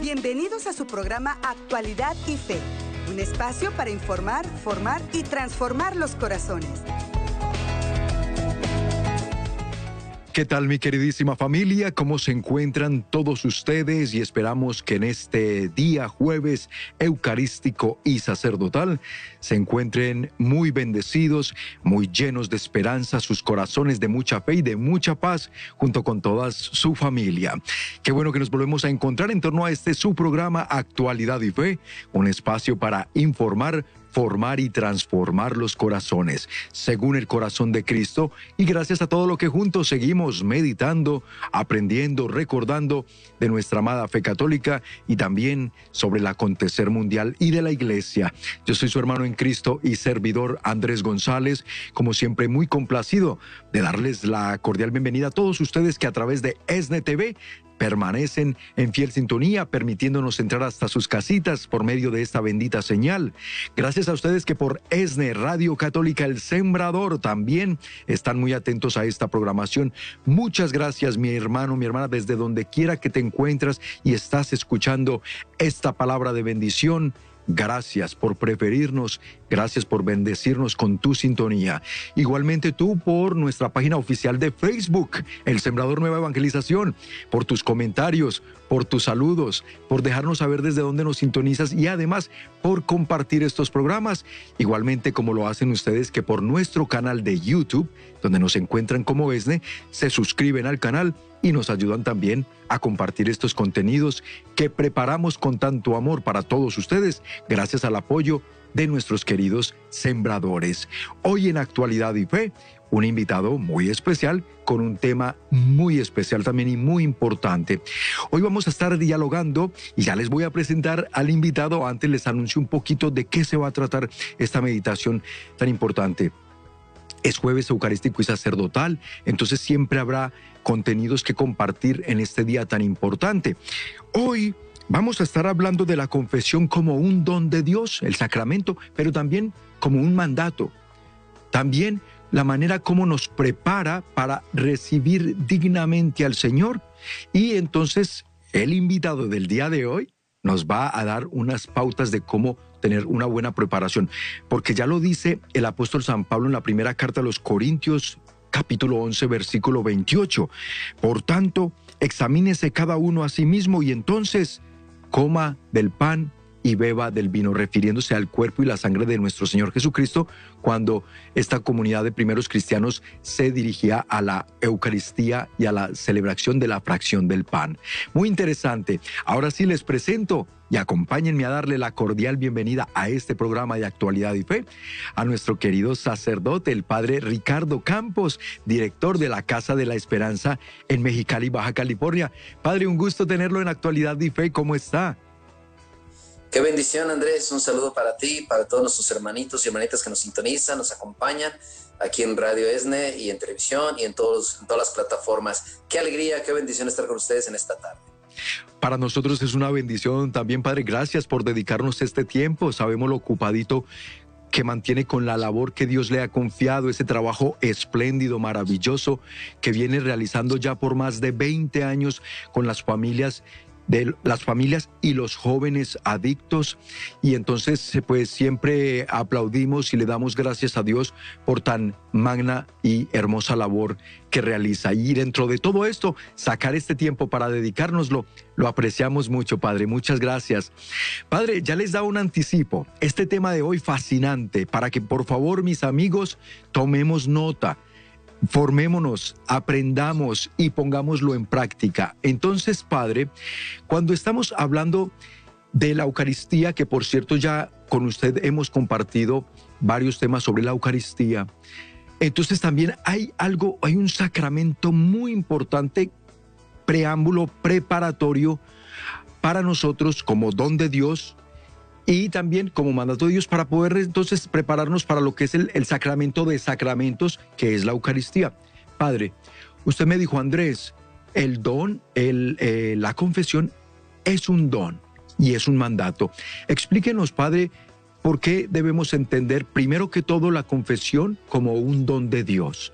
[0.00, 2.58] Bienvenidos a su programa Actualidad y Fe,
[3.10, 6.70] un espacio para informar, formar y transformar los corazones.
[10.32, 11.90] ¿Qué tal mi queridísima familia?
[11.90, 14.14] ¿Cómo se encuentran todos ustedes?
[14.14, 16.70] Y esperamos que en este día jueves
[17.00, 19.00] eucarístico y sacerdotal
[19.40, 21.52] se encuentren muy bendecidos,
[21.82, 26.20] muy llenos de esperanza, sus corazones de mucha fe y de mucha paz junto con
[26.20, 27.54] toda su familia.
[28.04, 31.50] Qué bueno que nos volvemos a encontrar en torno a este su programa Actualidad y
[31.50, 31.80] Fe,
[32.12, 38.64] un espacio para informar, formar y transformar los corazones según el corazón de Cristo y
[38.64, 43.06] gracias a todo lo que juntos seguimos meditando, aprendiendo, recordando
[43.38, 48.32] de nuestra amada fe católica y también sobre el acontecer mundial y de la iglesia.
[48.66, 51.64] Yo soy su hermano en Cristo y servidor Andrés González,
[51.94, 53.38] como siempre muy complacido
[53.72, 57.36] de darles la cordial bienvenida a todos ustedes que a través de ESNE TV
[57.80, 63.32] permanecen en fiel sintonía, permitiéndonos entrar hasta sus casitas por medio de esta bendita señal.
[63.74, 69.06] Gracias a ustedes que por ESNE Radio Católica El Sembrador también están muy atentos a
[69.06, 69.94] esta programación.
[70.26, 75.22] Muchas gracias, mi hermano, mi hermana, desde donde quiera que te encuentras y estás escuchando
[75.56, 77.14] esta palabra de bendición
[77.52, 81.82] Gracias por preferirnos, gracias por bendecirnos con tu sintonía.
[82.14, 86.94] Igualmente tú por nuestra página oficial de Facebook, El Sembrador Nueva Evangelización,
[87.28, 92.30] por tus comentarios, por tus saludos, por dejarnos saber desde dónde nos sintonizas y además
[92.62, 94.24] por compartir estos programas,
[94.58, 97.90] igualmente como lo hacen ustedes que por nuestro canal de YouTube,
[98.22, 99.60] donde nos encuentran como ESNE,
[99.90, 104.22] se suscriben al canal y nos ayudan también a compartir estos contenidos
[104.54, 108.40] que preparamos con tanto amor para todos ustedes, gracias al apoyo
[108.72, 110.88] de nuestros queridos sembradores.
[111.22, 112.52] Hoy en Actualidad y Fe,
[112.90, 117.80] un invitado muy especial con un tema muy especial también y muy importante.
[118.30, 121.86] Hoy vamos a estar dialogando y ya les voy a presentar al invitado.
[121.86, 125.22] Antes les anuncio un poquito de qué se va a tratar esta meditación
[125.56, 126.32] tan importante.
[127.22, 132.80] Es jueves eucarístico y sacerdotal, entonces siempre habrá contenidos que compartir en este día tan
[132.80, 133.56] importante.
[134.14, 134.54] Hoy
[134.88, 139.12] vamos a estar hablando de la confesión como un don de Dios, el sacramento, pero
[139.12, 140.70] también como un mandato.
[141.50, 142.00] También
[142.30, 146.80] la manera como nos prepara para recibir dignamente al Señor.
[147.32, 152.20] Y entonces el invitado del día de hoy nos va a dar unas pautas de
[152.20, 154.08] cómo tener una buena preparación,
[154.48, 158.18] porque ya lo dice el apóstol San Pablo en la primera carta a los Corintios,
[158.50, 160.48] capítulo 11, versículo 28.
[161.00, 164.62] Por tanto, examínese cada uno a sí mismo y entonces
[165.10, 166.32] coma del pan
[166.62, 170.26] y beba del vino, refiriéndose al cuerpo y la sangre de nuestro Señor Jesucristo,
[170.60, 171.04] cuando
[171.34, 176.68] esta comunidad de primeros cristianos se dirigía a la Eucaristía y a la celebración de
[176.68, 177.78] la fracción del pan.
[178.12, 179.00] Muy interesante.
[179.24, 183.86] Ahora sí les presento y acompáñenme a darle la cordial bienvenida a este programa de
[183.86, 184.64] actualidad y fe
[185.16, 190.60] a nuestro querido sacerdote, el padre Ricardo Campos, director de la Casa de la Esperanza
[190.88, 192.30] en Mexicali, Baja California.
[192.62, 194.52] Padre, un gusto tenerlo en actualidad y fe.
[194.52, 195.18] ¿Cómo está?
[196.50, 197.52] Qué bendición, Andrés.
[197.52, 201.52] Un saludo para ti, para todos nuestros hermanitos y hermanitas que nos sintonizan, nos acompañan
[202.00, 205.80] aquí en Radio ESNE y en televisión y en, todos, todas las plataformas.
[205.88, 208.00] Qué alegría, qué bendición estar con ustedes en esta tarde.
[208.80, 210.82] Para nosotros es una bendición también, Padre.
[210.82, 212.72] Gracias por dedicarnos este tiempo.
[212.72, 213.84] Sabemos lo ocupadito
[214.50, 219.20] que mantiene con la labor que Dios le ha confiado, ese trabajo espléndido, maravilloso,
[219.60, 222.20] que viene realizando ya por más de 20 años
[222.52, 223.44] con las familias
[223.90, 226.78] de las familias y los jóvenes adictos.
[227.22, 231.12] Y entonces, pues siempre aplaudimos y le damos gracias a Dios
[231.44, 233.96] por tan magna y hermosa labor
[234.30, 234.94] que realiza.
[234.94, 239.88] Y dentro de todo esto, sacar este tiempo para dedicárnoslo, lo apreciamos mucho, Padre.
[239.88, 240.70] Muchas gracias.
[241.28, 242.86] Padre, ya les da un anticipo.
[243.00, 246.38] Este tema de hoy fascinante, para que por favor mis amigos
[246.70, 247.76] tomemos nota
[248.48, 252.16] formémonos, aprendamos y pongámoslo en práctica.
[252.22, 253.28] Entonces, Padre,
[253.86, 255.10] cuando estamos hablando
[255.72, 259.44] de la Eucaristía, que por cierto ya con usted hemos compartido
[259.80, 261.46] varios temas sobre la Eucaristía,
[262.18, 266.10] entonces también hay algo, hay un sacramento muy importante,
[266.84, 268.60] preámbulo preparatorio
[269.40, 271.36] para nosotros como don de Dios,
[272.10, 275.86] y también como mandato de Dios para poder entonces prepararnos para lo que es el,
[275.86, 278.52] sacramento de sacramentos, que es la Eucaristía.
[278.98, 279.32] Padre,
[279.84, 280.92] usted me dijo, Andrés,
[281.34, 283.72] el don, el, eh, la confesión
[284.24, 285.00] es un don
[285.38, 286.32] y es un mandato.
[286.66, 287.70] Explíquenos, Padre,
[288.22, 292.92] por qué debemos entender primero que todo la confesión como un don de Dios.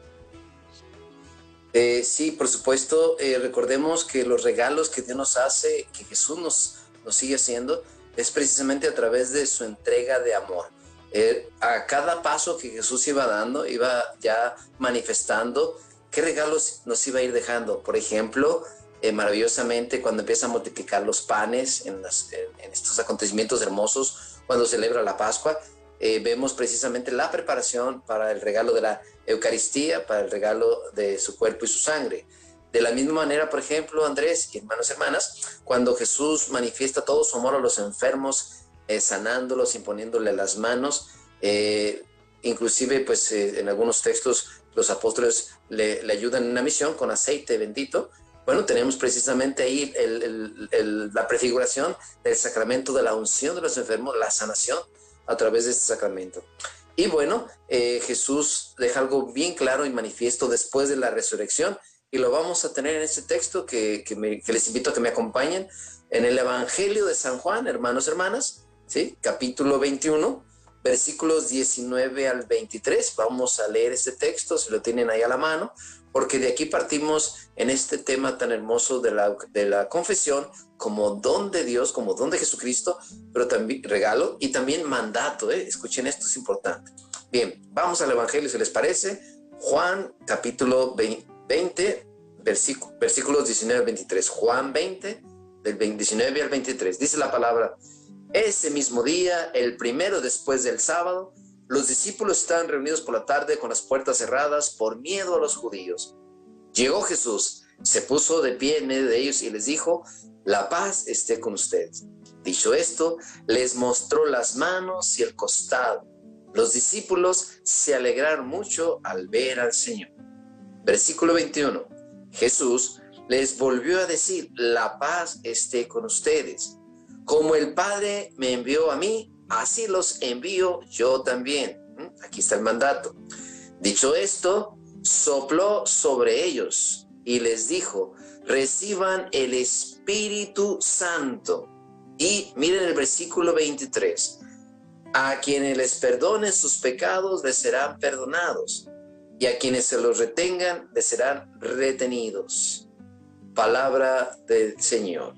[1.72, 6.38] Eh, sí, por supuesto, eh, recordemos que los regalos que Dios nos hace, que Jesús
[6.38, 7.82] nos, lo sigue haciendo,
[8.16, 10.66] es precisamente a través de su entrega de amor.
[11.12, 15.78] Eh, a cada paso que Jesús iba dando, iba ya manifestando
[16.10, 17.82] qué regalos nos iba a ir dejando.
[17.82, 18.64] Por ejemplo,
[19.02, 22.02] eh, maravillosamente cuando empieza a multiplicar los panes en,
[22.72, 25.58] estos acontecimientos hermosos, cuando celebra la Pascua,
[26.00, 31.18] eh, vemos precisamente la preparación para el regalo de la Eucaristía, para el regalo de
[31.18, 32.26] su cuerpo y su sangre.
[32.76, 37.24] De la misma manera, por ejemplo, Andrés y hermanos y hermanas, cuando Jesús manifiesta todo
[37.24, 41.08] su amor a los enfermos, eh, sanándolos, imponiéndole las manos,
[41.40, 42.04] eh,
[42.42, 47.56] inclusive pues eh, en algunos textos los apóstoles le, ayudan en una misión con aceite
[47.56, 48.10] bendito.
[48.44, 49.94] Bueno, tenemos precisamente ahí
[51.14, 54.78] la prefiguración del sacramento de la unción de los enfermos, la sanación
[55.26, 56.44] a través de este sacramento.
[56.94, 61.78] Y bueno, Jesús deja algo bien claro y manifiesto después de la resurrección,
[62.10, 64.04] y lo vamos a tener en este texto que,
[64.46, 65.68] les invito a que me acompañen
[66.10, 69.18] en el Evangelio de San Juan, hermanos, hermanas, ¿sí?
[69.20, 70.44] capítulo 21,
[70.84, 73.14] versículos 19 al 23.
[73.16, 75.72] Vamos a leer este texto, si lo tienen ahí a la mano,
[76.12, 81.16] porque de aquí partimos en este tema tan hermoso de la, de la confesión como
[81.16, 82.98] don de Dios, como don de Jesucristo,
[83.32, 85.50] pero también regalo y también mandato.
[85.50, 85.66] ¿eh?
[85.66, 86.92] Escuchen esto, es importante.
[87.32, 89.20] Bien, vamos al Evangelio, si les parece.
[89.58, 94.28] Juan capítulo 20, versículos 19 al 23.
[94.28, 95.22] Juan 20,
[95.62, 96.98] del 19 al 23.
[96.98, 97.76] Dice la palabra,
[98.32, 101.32] ese mismo día, el primero después del sábado,
[101.68, 105.56] los discípulos estaban reunidos por la tarde con las puertas cerradas por miedo a los
[105.56, 106.16] judíos.
[106.72, 110.04] Llegó Jesús, se puso de pie en medio de ellos y les dijo,
[110.44, 112.04] la paz esté con ustedes.
[112.42, 113.16] Dicho esto,
[113.48, 116.06] les mostró las manos y el costado.
[116.54, 120.10] Los discípulos se alegraron mucho al ver al Señor.
[120.86, 121.84] Versículo 21.
[122.30, 126.76] Jesús les volvió a decir, la paz esté con ustedes.
[127.24, 131.82] Como el Padre me envió a mí, así los envío yo también.
[131.98, 132.24] ¿Mm?
[132.24, 133.16] Aquí está el mandato.
[133.80, 138.12] Dicho esto, sopló sobre ellos y les dijo,
[138.44, 141.68] reciban el Espíritu Santo.
[142.16, 144.38] Y miren el versículo 23.
[145.14, 148.88] A quienes les perdone sus pecados les serán perdonados
[149.38, 152.88] y a quienes se los retengan les serán retenidos.
[153.54, 155.34] Palabra del Señor.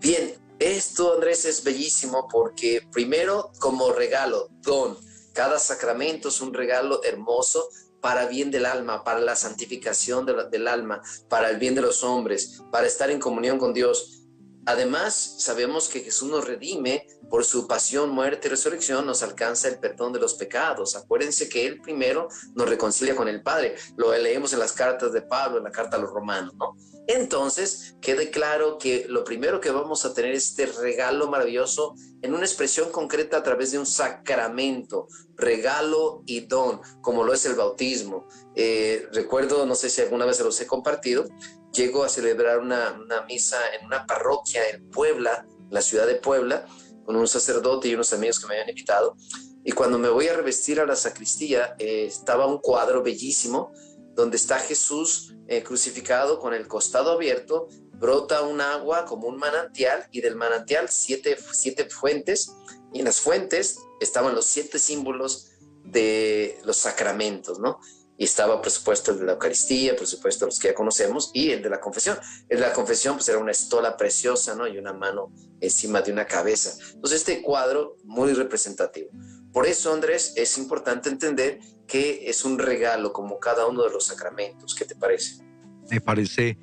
[0.00, 4.96] Bien, esto Andrés es bellísimo porque primero como regalo, don,
[5.32, 7.68] cada sacramento es un regalo hermoso
[8.00, 12.60] para bien del alma, para la santificación del alma, para el bien de los hombres,
[12.70, 14.23] para estar en comunión con Dios.
[14.66, 19.78] Además, sabemos que Jesús nos redime por su pasión, muerte y resurrección, nos alcanza el
[19.78, 20.96] perdón de los pecados.
[20.96, 23.76] Acuérdense que Él primero nos reconcilia con el Padre.
[23.96, 26.76] Lo leemos en las cartas de Pablo, en la carta a los romanos, ¿no?
[27.06, 32.34] Entonces, quede claro que lo primero que vamos a tener es este regalo maravilloso en
[32.34, 37.54] una expresión concreta a través de un sacramento, regalo y don, como lo es el
[37.54, 38.26] bautismo.
[38.54, 41.26] Eh, recuerdo, no sé si alguna vez se los he compartido,
[41.74, 42.96] llego a celebrar una,
[43.28, 46.66] misa en una parroquia en Puebla, la ciudad de Puebla,
[47.04, 49.16] con un sacerdote y unos amigos que me habían invitado.
[49.64, 53.72] Y cuando me voy a revestir a la sacristía, eh, estaba un cuadro bellísimo
[54.14, 60.06] donde está Jesús eh, crucificado con el costado abierto, brota un agua como un manantial
[60.12, 62.52] y del manantial siete, siete fuentes
[62.92, 65.50] y en las fuentes estaban los siete símbolos
[65.84, 67.80] de los sacramentos, ¿no?
[68.16, 71.50] Y estaba, por supuesto, el de la Eucaristía, por supuesto, los que ya conocemos, y
[71.50, 72.16] el de la confesión.
[72.48, 74.68] El de la confesión, pues era una estola preciosa, ¿no?
[74.68, 76.76] Y una mano encima de una cabeza.
[76.94, 79.10] Entonces, este cuadro muy representativo.
[79.52, 84.06] Por eso, Andrés, es importante entender que es un regalo como cada uno de los
[84.06, 84.74] sacramentos.
[84.74, 85.42] ¿Qué te parece?
[85.90, 86.58] Me parece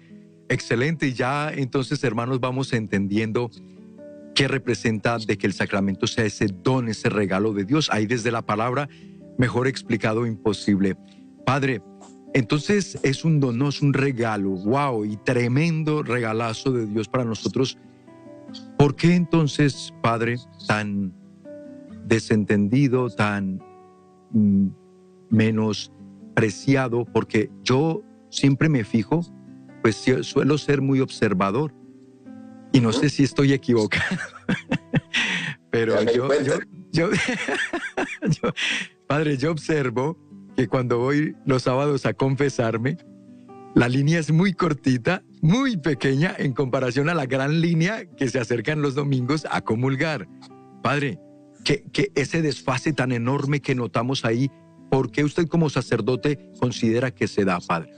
[0.49, 1.13] excelente.
[1.13, 3.49] Ya entonces, hermanos, vamos entendiendo
[4.35, 7.89] qué representa de que el sacramento sea ese don, ese regalo de Dios.
[7.91, 8.87] Ahí desde la palabra,
[9.37, 10.97] mejor explicado imposible.
[11.45, 11.81] Padre,
[12.33, 17.77] entonces es un don, es un regalo, wow, y tremendo regalazo de Dios para nosotros.
[18.77, 21.13] ¿Por qué entonces, Padre, tan
[22.05, 23.61] desentendido, tan
[24.31, 24.67] mm,
[25.29, 27.05] menospreciado?
[27.05, 29.21] Porque yo siempre me fijo,
[29.81, 31.73] pues suelo ser muy observador
[32.71, 34.17] y no sé si estoy equivocado,
[35.69, 36.29] pero yo,
[36.91, 37.09] yo,
[39.07, 40.17] Padre, yo observo
[40.61, 42.99] que cuando voy los sábados a confesarme,
[43.73, 48.37] la línea es muy cortita, muy pequeña en comparación a la gran línea que se
[48.37, 50.27] acercan los domingos a comulgar.
[50.83, 51.19] Padre,
[51.63, 54.51] que, ese desfase tan enorme que notamos ahí,
[54.91, 57.91] ¿por qué usted como sacerdote considera que se da, Padre?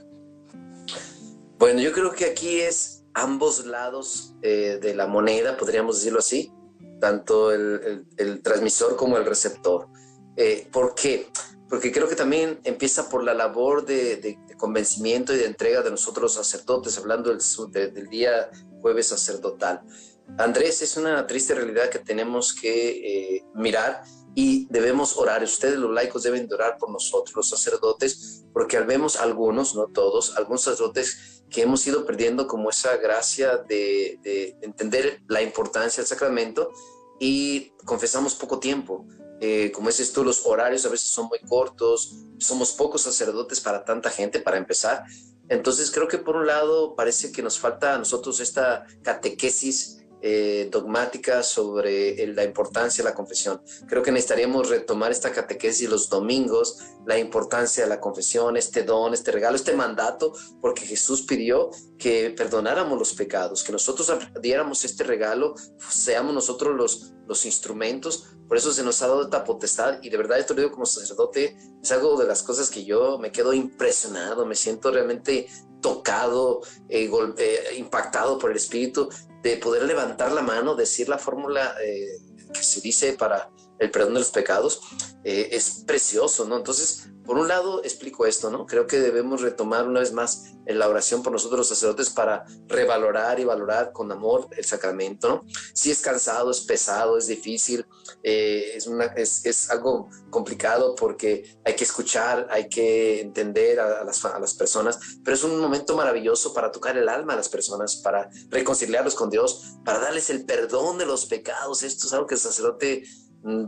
[1.58, 6.50] Bueno, yo creo que aquí es ambos lados eh, de la moneda, podríamos decirlo así,
[6.98, 8.06] tanto el,
[8.42, 9.86] transmisor como el receptor.
[10.38, 11.26] Eh, ¿Por qué?
[11.26, 16.22] Porque creo que también empieza por la labor de, convencimiento y de entrega de nosotros
[16.22, 19.82] los sacerdotes, hablando del, del día jueves sacerdotal.
[20.38, 24.02] Andrés, es una triste realidad que tenemos que eh, mirar
[24.34, 25.42] y debemos orar.
[25.42, 30.36] Ustedes los laicos deben orar por nosotros, los sacerdotes, porque al vemos algunos, no todos,
[30.36, 36.08] algunos sacerdotes que hemos ido perdiendo como esa gracia de, de entender la importancia del
[36.08, 36.70] sacramento
[37.20, 39.06] y confesamos poco tiempo.
[39.46, 43.84] Eh, como dices tú, los horarios a veces son muy cortos, somos pocos sacerdotes para
[43.84, 45.04] tanta gente, para empezar.
[45.50, 50.70] Entonces creo que por un lado parece que nos falta a nosotros esta catequesis eh,
[50.72, 53.60] dogmática sobre la importancia de la confesión.
[53.86, 59.12] Creo que necesitaríamos retomar esta catequesis los domingos, la importancia de la confesión, este don,
[59.12, 60.32] este regalo, este mandato,
[60.62, 64.10] porque Jesús pidió que perdonáramos los pecados, que nosotros
[64.40, 65.54] diéramos este regalo,
[65.90, 68.26] seamos nosotros los, los instrumentos.
[68.48, 70.86] Por eso se nos ha dado esta potestad y de verdad esto lo digo como
[70.86, 75.48] sacerdote, es algo de las cosas que yo me quedo impresionado, me siento realmente
[75.80, 77.10] tocado, eh,
[77.76, 79.08] impactado por el Espíritu
[79.42, 82.18] de poder levantar la mano, decir la fórmula eh,
[82.52, 84.80] que se dice para el perdón de los pecados,
[85.24, 86.56] eh, es precioso, ¿no?
[86.56, 88.66] Entonces, por un lado, explico esto, ¿no?
[88.66, 93.38] Creo que debemos retomar una vez más la oración por nosotros los sacerdotes para revalorar
[93.40, 95.44] y valorar con amor el sacramento, ¿no?
[95.72, 97.86] Si es cansado, es pesado, es difícil,
[98.22, 98.78] eh,
[99.16, 104.98] es, algo complicado porque hay que escuchar, hay que entender a, las, a las personas,
[105.24, 109.30] pero es un momento maravilloso para tocar el alma a las personas, para reconciliarlos con
[109.30, 111.82] Dios, para darles el perdón de los pecados.
[111.82, 113.04] Esto es algo que el sacerdote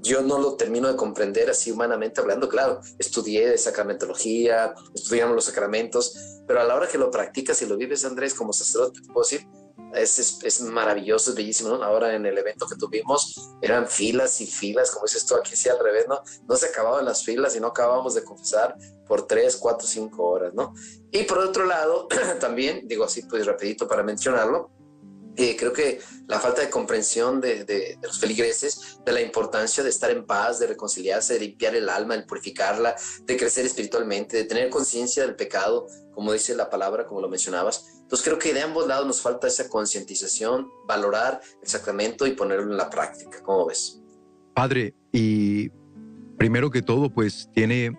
[0.03, 2.49] yo no lo termino de comprender así humanamente hablando.
[2.49, 6.15] Claro, estudié sacramentología, estudiamos los sacramentos,
[6.47, 9.27] pero a la hora que lo practicas y lo vives, Andrés, como sacerdote, te puedo
[9.29, 9.47] decir,
[9.95, 11.75] es, es, maravilloso, es bellísimo.
[11.75, 15.69] Ahora en el evento que tuvimos eran filas y filas, como dices tú, aquí sí
[15.69, 16.21] al revés, ¿no?
[16.49, 20.55] No se acababan las filas y no acabábamos de confesar por tres, cuatro, cinco horas,
[20.55, 20.73] ¿no?
[21.11, 22.09] Y por otro lado,
[22.41, 24.71] también, digo así, pues rapidito para mencionarlo,
[25.37, 30.11] eh, creo que la falta de comprensión de, los feligreses de la importancia de estar
[30.11, 34.71] en paz, de reconciliarse, de limpiar el alma, de purificarla, de crecer espiritualmente, de tener
[34.71, 38.01] conciencia del pecado, como dice la palabra, como lo mencionabas.
[38.01, 42.71] Entonces creo que de ambos lados nos falta esa concientización, valorar el sacramento y ponerlo
[42.71, 43.43] en la práctica.
[43.43, 44.01] ¿Cómo ves?
[44.55, 45.69] Padre, y
[46.39, 47.99] primero que todo, pues tiene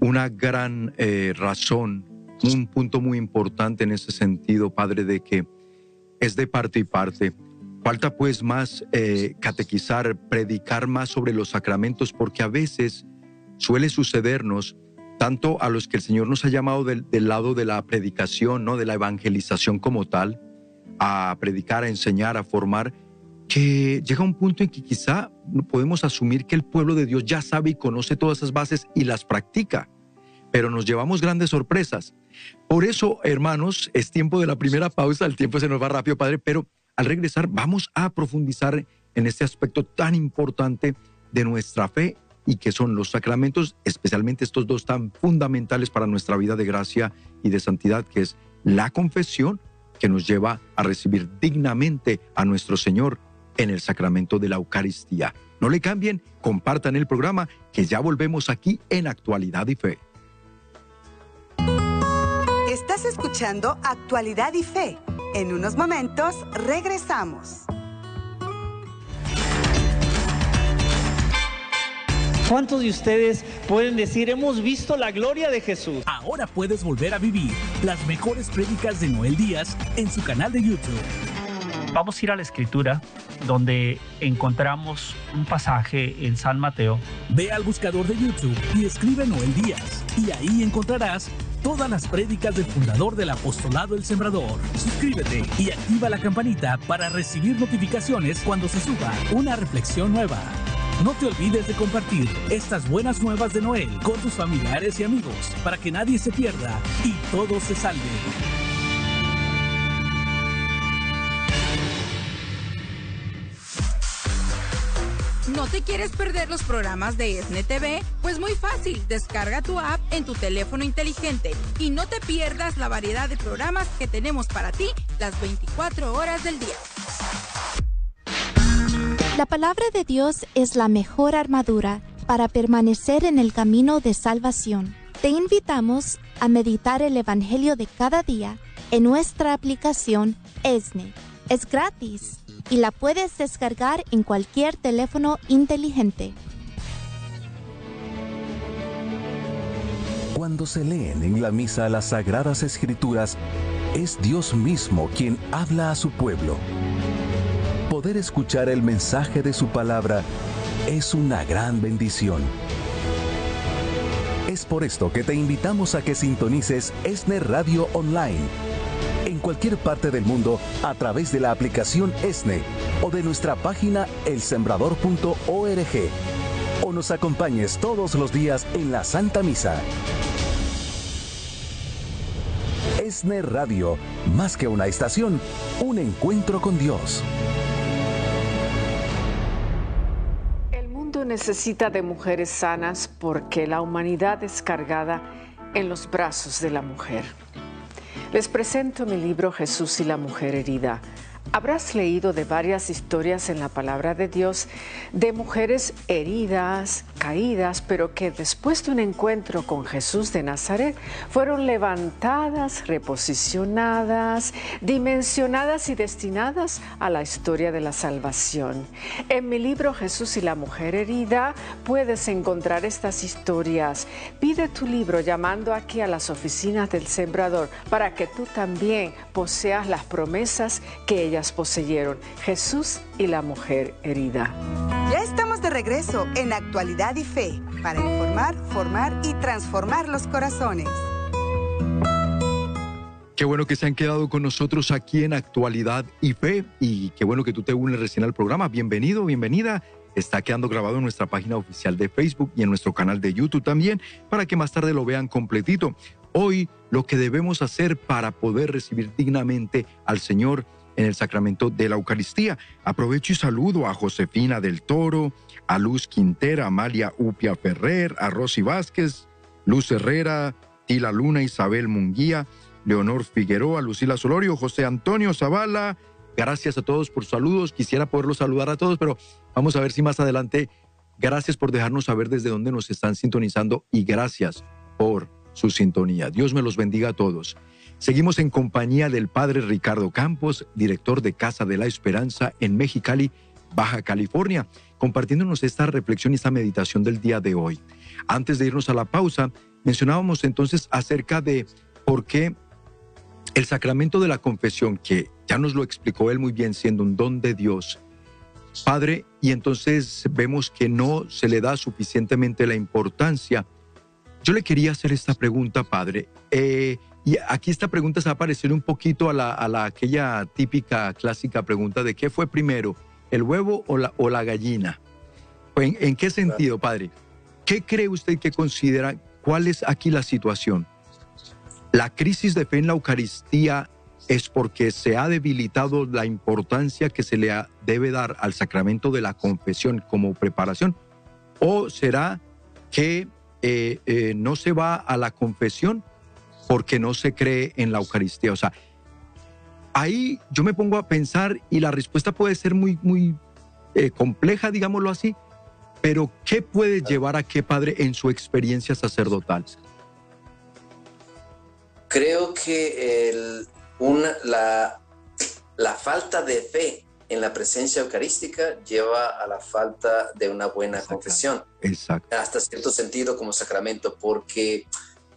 [0.00, 2.04] una gran eh, razón,
[2.42, 5.46] un punto muy importante en ese sentido, Padre, de que
[6.22, 7.34] es de parte y parte.
[7.84, 13.04] Falta pues más eh, catequizar, predicar más sobre los sacramentos, porque a veces
[13.56, 14.76] suele sucedernos,
[15.18, 18.76] tanto a los que el Señor nos ha llamado del, lado de la predicación, ¿no?
[18.76, 20.40] de la evangelización como tal,
[21.00, 22.92] a predicar, a enseñar, a formar,
[23.48, 25.32] que llega un punto en que quizá
[25.68, 29.04] podemos asumir que el pueblo de Dios ya sabe y conoce todas esas bases y
[29.04, 29.88] las practica,
[30.52, 32.14] pero nos llevamos grandes sorpresas.
[32.72, 36.16] Por eso, hermanos, es tiempo de la primera pausa, el tiempo se nos va rápido,
[36.16, 40.94] Padre, pero al regresar vamos a profundizar en este aspecto tan importante
[41.32, 46.38] de nuestra fe y que son los sacramentos, especialmente estos dos tan fundamentales para nuestra
[46.38, 47.12] vida de gracia
[47.42, 49.60] y de santidad, que es la confesión
[50.00, 53.18] que nos lleva a recibir dignamente a nuestro Señor
[53.58, 55.34] en el sacramento de la Eucaristía.
[55.60, 59.98] No le cambien, compartan el programa, que ya volvemos aquí en Actualidad y Fe.
[63.12, 64.96] Escuchando Actualidad y Fe.
[65.34, 67.66] En unos momentos regresamos.
[72.48, 76.02] ¿Cuántos de ustedes pueden decir, hemos visto la gloria de Jesús?
[76.06, 77.50] Ahora puedes volver a vivir
[77.82, 81.00] las mejores prédicas de Noel Díaz en su canal de YouTube.
[81.92, 83.02] Vamos a ir a la escritura
[83.46, 86.98] donde encontramos un pasaje en San Mateo.
[87.28, 91.30] Ve al buscador de YouTube y escribe Noel Díaz y ahí encontrarás
[91.62, 94.58] todas las prédicas del fundador del apostolado El Sembrador.
[94.76, 100.38] Suscríbete y activa la campanita para recibir notificaciones cuando se suba una reflexión nueva.
[101.04, 105.34] No te olvides de compartir estas buenas nuevas de Noel con tus familiares y amigos
[105.64, 108.51] para que nadie se pierda y todo se salve.
[115.54, 118.02] ¿No te quieres perder los programas de ESNE TV?
[118.22, 122.88] Pues muy fácil, descarga tu app en tu teléfono inteligente y no te pierdas la
[122.88, 124.86] variedad de programas que tenemos para ti
[125.18, 126.68] las 24 horas del día.
[129.36, 134.94] La palabra de Dios es la mejor armadura para permanecer en el camino de salvación.
[135.20, 138.56] Te invitamos a meditar el Evangelio de cada día
[138.90, 141.12] en nuestra aplicación ESNE.
[141.50, 142.38] Es gratis
[142.70, 146.32] y la puedes descargar en cualquier teléfono inteligente.
[150.34, 153.36] Cuando se leen en la misa las sagradas escrituras,
[153.94, 156.56] es Dios mismo quien habla a su pueblo.
[157.90, 160.22] Poder escuchar el mensaje de su palabra
[160.88, 162.42] es una gran bendición.
[164.48, 168.71] Es por esto que te invitamos a que sintonices ESNE Radio Online
[169.24, 172.62] en cualquier parte del mundo a través de la aplicación ESNE
[173.02, 176.10] o de nuestra página elsembrador.org
[176.84, 179.80] o nos acompañes todos los días en la Santa Misa.
[183.00, 183.98] ESNE Radio,
[184.34, 185.40] más que una estación,
[185.80, 187.22] un encuentro con Dios.
[190.72, 195.22] El mundo necesita de mujeres sanas porque la humanidad es cargada
[195.74, 197.24] en los brazos de la mujer.
[198.32, 201.02] Les presento mi libro Jesús y la mujer herida
[201.50, 204.68] Habrás leído de varias historias en la palabra de Dios
[205.12, 210.96] de mujeres heridas, caídas, pero que después de un encuentro con Jesús de Nazaret
[211.28, 218.86] fueron levantadas, reposicionadas, dimensionadas y destinadas a la historia de la salvación.
[219.28, 224.06] En mi libro Jesús y la mujer herida puedes encontrar estas historias.
[224.40, 229.86] Pide tu libro llamando aquí a las oficinas del sembrador para que tú también poseas
[229.86, 234.54] las promesas que ellas poseyeron, Jesús y la mujer herida.
[235.10, 240.88] Ya estamos de regreso en Actualidad y Fe para informar, formar y transformar los corazones.
[243.34, 247.24] Qué bueno que se han quedado con nosotros aquí en Actualidad y Fe y qué
[247.24, 248.68] bueno que tú te unes recién al programa.
[248.68, 249.82] Bienvenido, bienvenida.
[250.14, 253.64] Está quedando grabado en nuestra página oficial de Facebook y en nuestro canal de YouTube
[253.64, 255.96] también para que más tarde lo vean completito.
[256.34, 261.88] Hoy lo que debemos hacer para poder recibir dignamente al Señor en el sacramento de
[261.88, 262.58] la Eucaristía.
[262.84, 265.32] Aprovecho y saludo a Josefina del Toro,
[265.66, 269.26] a Luz Quintera, Amalia Upia Ferrer, a Rosy Vázquez,
[269.64, 270.54] Luz Herrera,
[270.86, 272.46] Tila Luna, Isabel Munguía,
[272.84, 275.96] Leonor Figueroa, Lucila Solorio, José Antonio Zavala.
[276.36, 277.72] Gracias a todos por saludos.
[277.72, 279.16] Quisiera poderlos saludar a todos, pero
[279.54, 280.68] vamos a ver si más adelante.
[281.18, 284.64] Gracias por dejarnos saber desde dónde nos están sintonizando y gracias
[284.98, 286.30] por su sintonía.
[286.30, 287.56] Dios me los bendiga a todos.
[288.02, 293.30] Seguimos en compañía del padre Ricardo Campos, director de Casa de la Esperanza en Mexicali,
[293.76, 294.66] Baja California,
[294.98, 297.78] compartiéndonos esta reflexión y esta meditación del día de hoy.
[298.26, 299.52] Antes de irnos a la pausa,
[299.84, 301.64] mencionábamos entonces acerca de
[302.04, 302.56] por qué
[303.54, 307.14] el sacramento de la confesión, que ya nos lo explicó él muy bien, siendo un
[307.14, 308.00] don de Dios,
[308.84, 313.64] Padre, y entonces vemos que no se le da suficientemente la importancia.
[314.42, 316.28] Yo le quería hacer esta pregunta, Padre.
[316.50, 321.12] Eh, y aquí esta pregunta se va a parecer un poquito a la, aquella típica,
[321.14, 322.96] clásica pregunta de qué fue primero,
[323.30, 325.00] el huevo o la, gallina.
[325.76, 327.10] ¿En, ¿En qué sentido, padre?
[327.64, 329.14] ¿Qué cree usted que considera?
[329.42, 330.86] ¿Cuál es aquí la situación?
[331.92, 333.88] ¿La crisis de fe en la Eucaristía
[334.28, 337.52] es porque se ha debilitado la importancia que se le
[337.86, 340.96] debe dar al sacramento de la confesión como preparación?
[341.60, 342.40] ¿O será
[342.90, 343.28] que
[343.62, 346.02] eh, eh, no se va a la confesión
[346.68, 348.52] porque no se cree en la Eucaristía.
[348.52, 348.72] O sea,
[349.92, 353.34] ahí yo me pongo a pensar y la respuesta puede ser muy, muy
[353.94, 355.36] eh, compleja, digámoslo así,
[356.00, 359.64] pero ¿qué puede llevar a qué padre en su experiencia sacerdotal?
[362.08, 363.64] Creo que
[363.98, 365.00] una, la,
[365.76, 371.00] la falta de fe en la presencia eucarística lleva a la falta de una buena
[371.00, 371.64] confesión.
[371.80, 372.36] Exacto.
[372.36, 374.86] Hasta cierto sentido como sacramento, porque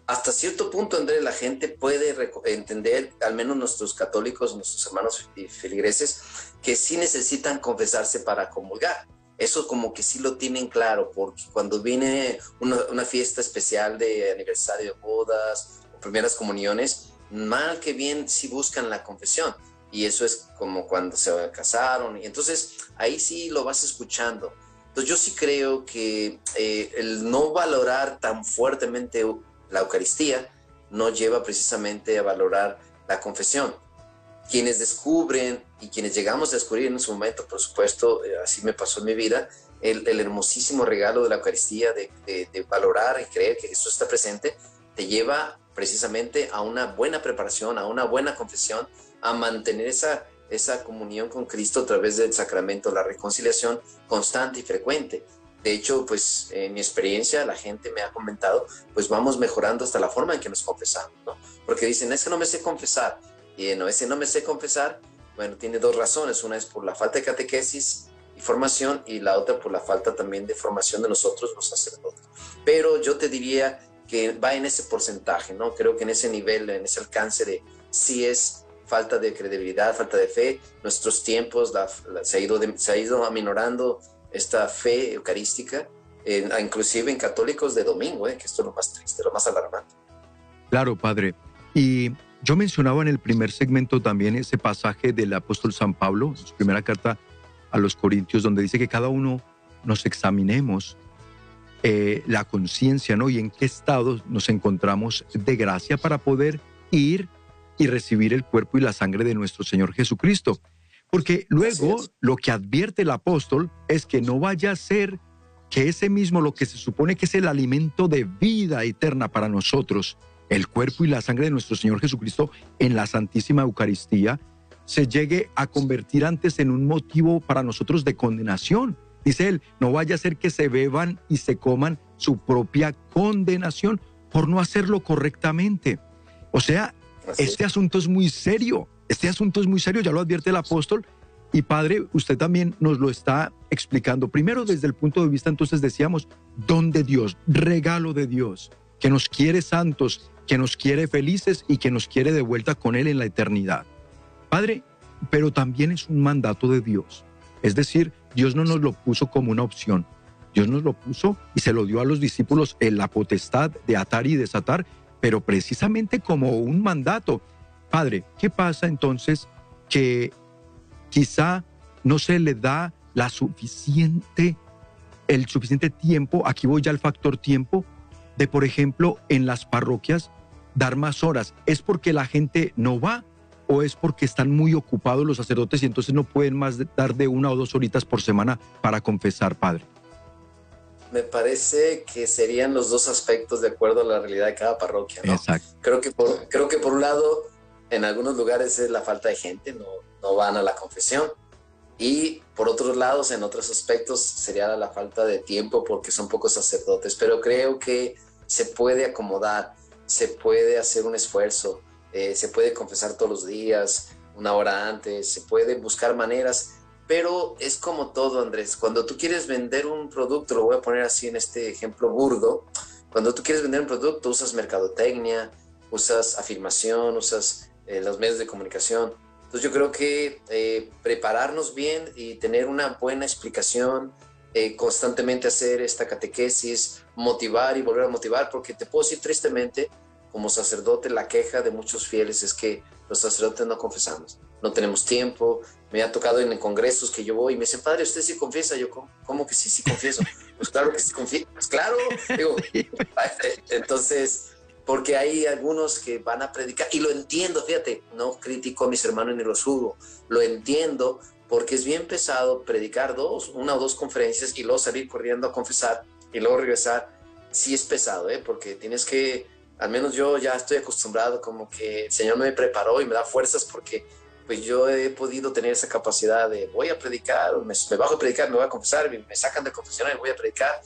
[0.08, 2.16] hasta cierto punto, Andrés, la gente puede
[2.46, 6.22] entender, al menos nuestros católicos, nuestros hermanos y feligreses,
[6.62, 9.08] que sí necesitan confesarse para comulgar.
[9.38, 14.94] Eso como que sí lo tienen claro, porque cuando viene una, fiesta especial de aniversario
[14.94, 19.56] de bodas o primeras comuniones, mal que bien sí buscan la confesión.
[19.92, 22.22] Y eso es como cuando se casaron.
[22.22, 24.54] Y entonces ahí sí lo vas escuchando.
[24.88, 29.26] Entonces yo sí creo que eh, el no valorar tan fuertemente
[29.70, 30.52] la Eucaristía
[30.90, 33.76] no lleva precisamente a valorar la confesión.
[34.50, 38.74] Quienes descubren y quienes llegamos a descubrir en su momento, por supuesto, eh, así me
[38.74, 39.50] pasó en mi vida,
[39.82, 44.56] el, hermosísimo regalo de la Eucaristía, de, valorar y creer que Jesús está presente,
[44.96, 48.88] te lleva precisamente a una buena preparación, a una buena confesión,
[49.22, 54.64] a mantener esa, esa comunión con Cristo a través del sacramento, la reconciliación constante y
[54.64, 55.26] frecuente.
[55.66, 60.00] De hecho, pues en mi experiencia la gente me ha comentado, pues vamos mejorando hasta
[60.00, 61.36] la forma en que nos confesamos, ¿no?
[61.66, 63.20] Porque dicen, es que no me sé confesar.
[63.58, 65.02] Y no, ese no me sé confesar,
[65.36, 66.44] bueno, tiene dos razones.
[66.44, 70.14] Una es por la falta de catequesis y formación y la otra por la falta
[70.16, 72.22] también de formación de nosotros los sacerdotes.
[72.64, 75.74] Pero yo te diría que va en ese porcentaje, ¿no?
[75.74, 80.18] Creo que en ese nivel, en ese alcance de si es falta de credibilidad, falta
[80.18, 81.74] de fe, nuestros tiempos
[82.22, 84.00] se, ha ido se ha ido aminorando
[84.36, 85.88] esta fe eucarística,
[86.60, 88.38] inclusive en católicos de domingo, ¿eh?
[88.38, 89.96] que esto es lo más triste, lo más alarmante.
[90.70, 91.36] Claro, padre.
[91.74, 96.54] Y yo mencionaba en el primer segmento también ese pasaje del apóstol San Pablo, su
[96.56, 97.18] primera carta
[97.72, 99.42] a los Corintios, donde dice que cada uno
[99.84, 100.98] nos examinemos
[101.84, 103.30] eh, la conciencia, ¿no?
[103.30, 106.60] Y en qué estado nos encontramos de gracia para poder
[106.92, 107.30] ir
[107.78, 110.60] y recibir el cuerpo y la sangre de nuestro Señor Jesucristo.
[111.16, 115.18] Porque luego lo que advierte el apóstol es que no vaya a ser
[115.70, 119.48] que ese mismo, lo que se supone que es el alimento de vida eterna para
[119.48, 120.18] nosotros,
[120.50, 124.42] el cuerpo y la sangre de nuestro Señor Jesucristo en la Santísima Eucaristía,
[124.84, 128.98] se llegue a convertir antes en un motivo para nosotros de condenación.
[129.24, 134.02] Dice él, no vaya a ser que se beban y se coman su propia condenación
[134.34, 135.98] por no hacerlo correctamente.
[136.52, 136.94] O sea,
[137.38, 141.06] este asunto es muy serio, este asunto es muy serio, ya lo advierte el apóstol.
[141.54, 144.28] Y padre, usted también nos lo está explicando.
[144.28, 146.28] Primero desde el punto de vista, entonces decíamos,
[146.68, 151.78] don de Dios, regalo de Dios, que nos quiere santos, que nos quiere felices y
[151.78, 153.86] que nos quiere de vuelta con Él en la eternidad.
[154.50, 154.84] Padre,
[155.30, 157.24] pero también es un mandato de Dios.
[157.62, 160.06] Es decir, Dios no nos lo puso como una opción.
[160.54, 163.98] Dios nos lo puso y se lo dio a los discípulos en la potestad de
[163.98, 164.86] atar y desatar
[165.26, 167.42] pero precisamente como un mandato.
[167.96, 169.48] Padre, ¿qué pasa entonces
[169.88, 170.34] que
[171.10, 171.64] quizá
[172.04, 174.58] no se le da la suficiente,
[175.30, 177.86] el suficiente tiempo, aquí voy ya al factor tiempo,
[178.36, 180.30] de por ejemplo en las parroquias
[180.74, 181.54] dar más horas?
[181.66, 183.24] ¿Es porque la gente no va
[183.68, 187.30] o es porque están muy ocupados los sacerdotes y entonces no pueden más dar de
[187.30, 189.86] una o dos horitas por semana para confesar, Padre?
[191.12, 195.22] me parece que serían los dos aspectos de acuerdo a la realidad de cada parroquia.
[195.24, 195.40] ¿no?
[195.80, 197.55] Creo, que por, creo que por un lado,
[197.90, 199.86] en algunos lugares es la falta de gente, no,
[200.22, 201.32] no van a la confesión.
[201.98, 206.54] Y por otros lados, en otros aspectos, sería la falta de tiempo porque son pocos
[206.54, 207.16] sacerdotes.
[207.16, 208.16] Pero creo que
[208.48, 214.10] se puede acomodar, se puede hacer un esfuerzo, eh, se puede confesar todos los días,
[214.36, 216.76] una hora antes, se puede buscar maneras
[217.08, 218.76] pero es como todo, Andrés.
[218.76, 222.66] Cuando tú quieres vender un producto, lo voy a poner así en este ejemplo burdo,
[223.12, 225.52] cuando tú quieres vender un producto, usas mercadotecnia,
[225.92, 229.14] usas afirmación, usas eh, los medios de comunicación.
[229.44, 234.14] Entonces yo creo que eh, prepararnos bien y tener una buena explicación,
[234.54, 239.90] eh, constantemente hacer esta catequesis, motivar y volver a motivar, porque te puedo decir tristemente,
[240.32, 245.06] como sacerdote, la queja de muchos fieles es que los sacerdotes no confesamos, no tenemos
[245.06, 245.62] tiempo.
[245.92, 248.76] Me ha tocado en congresos que yo voy y me dicen, padre, ¿usted sí confiesa?
[248.76, 248.90] Yo,
[249.24, 250.24] ¿cómo, que sí, sí confieso?
[250.58, 251.48] pues claro que sí confieso.
[251.54, 251.96] Pues claro,
[252.36, 252.56] digo,
[253.70, 254.55] entonces,
[254.86, 259.04] porque hay algunos que van a predicar, y lo entiendo, fíjate, no critico a mis
[259.04, 259.98] hermanos ni los juzgo,
[260.30, 261.20] lo entiendo
[261.50, 265.52] porque es bien pesado predicar dos, una o dos conferencias y luego salir corriendo a
[265.52, 267.14] confesar y luego regresar.
[267.52, 268.42] Sí es pesado, ¿eh?
[268.44, 273.02] porque tienes que al menos yo ya estoy acostumbrado, como que el Señor me preparó
[273.02, 274.06] y me da fuerzas porque
[274.46, 278.50] pues yo he podido tener esa capacidad de voy a predicar, me, bajo a predicar,
[278.50, 280.82] me voy a confesar, me, sacan de confesión y voy a predicar,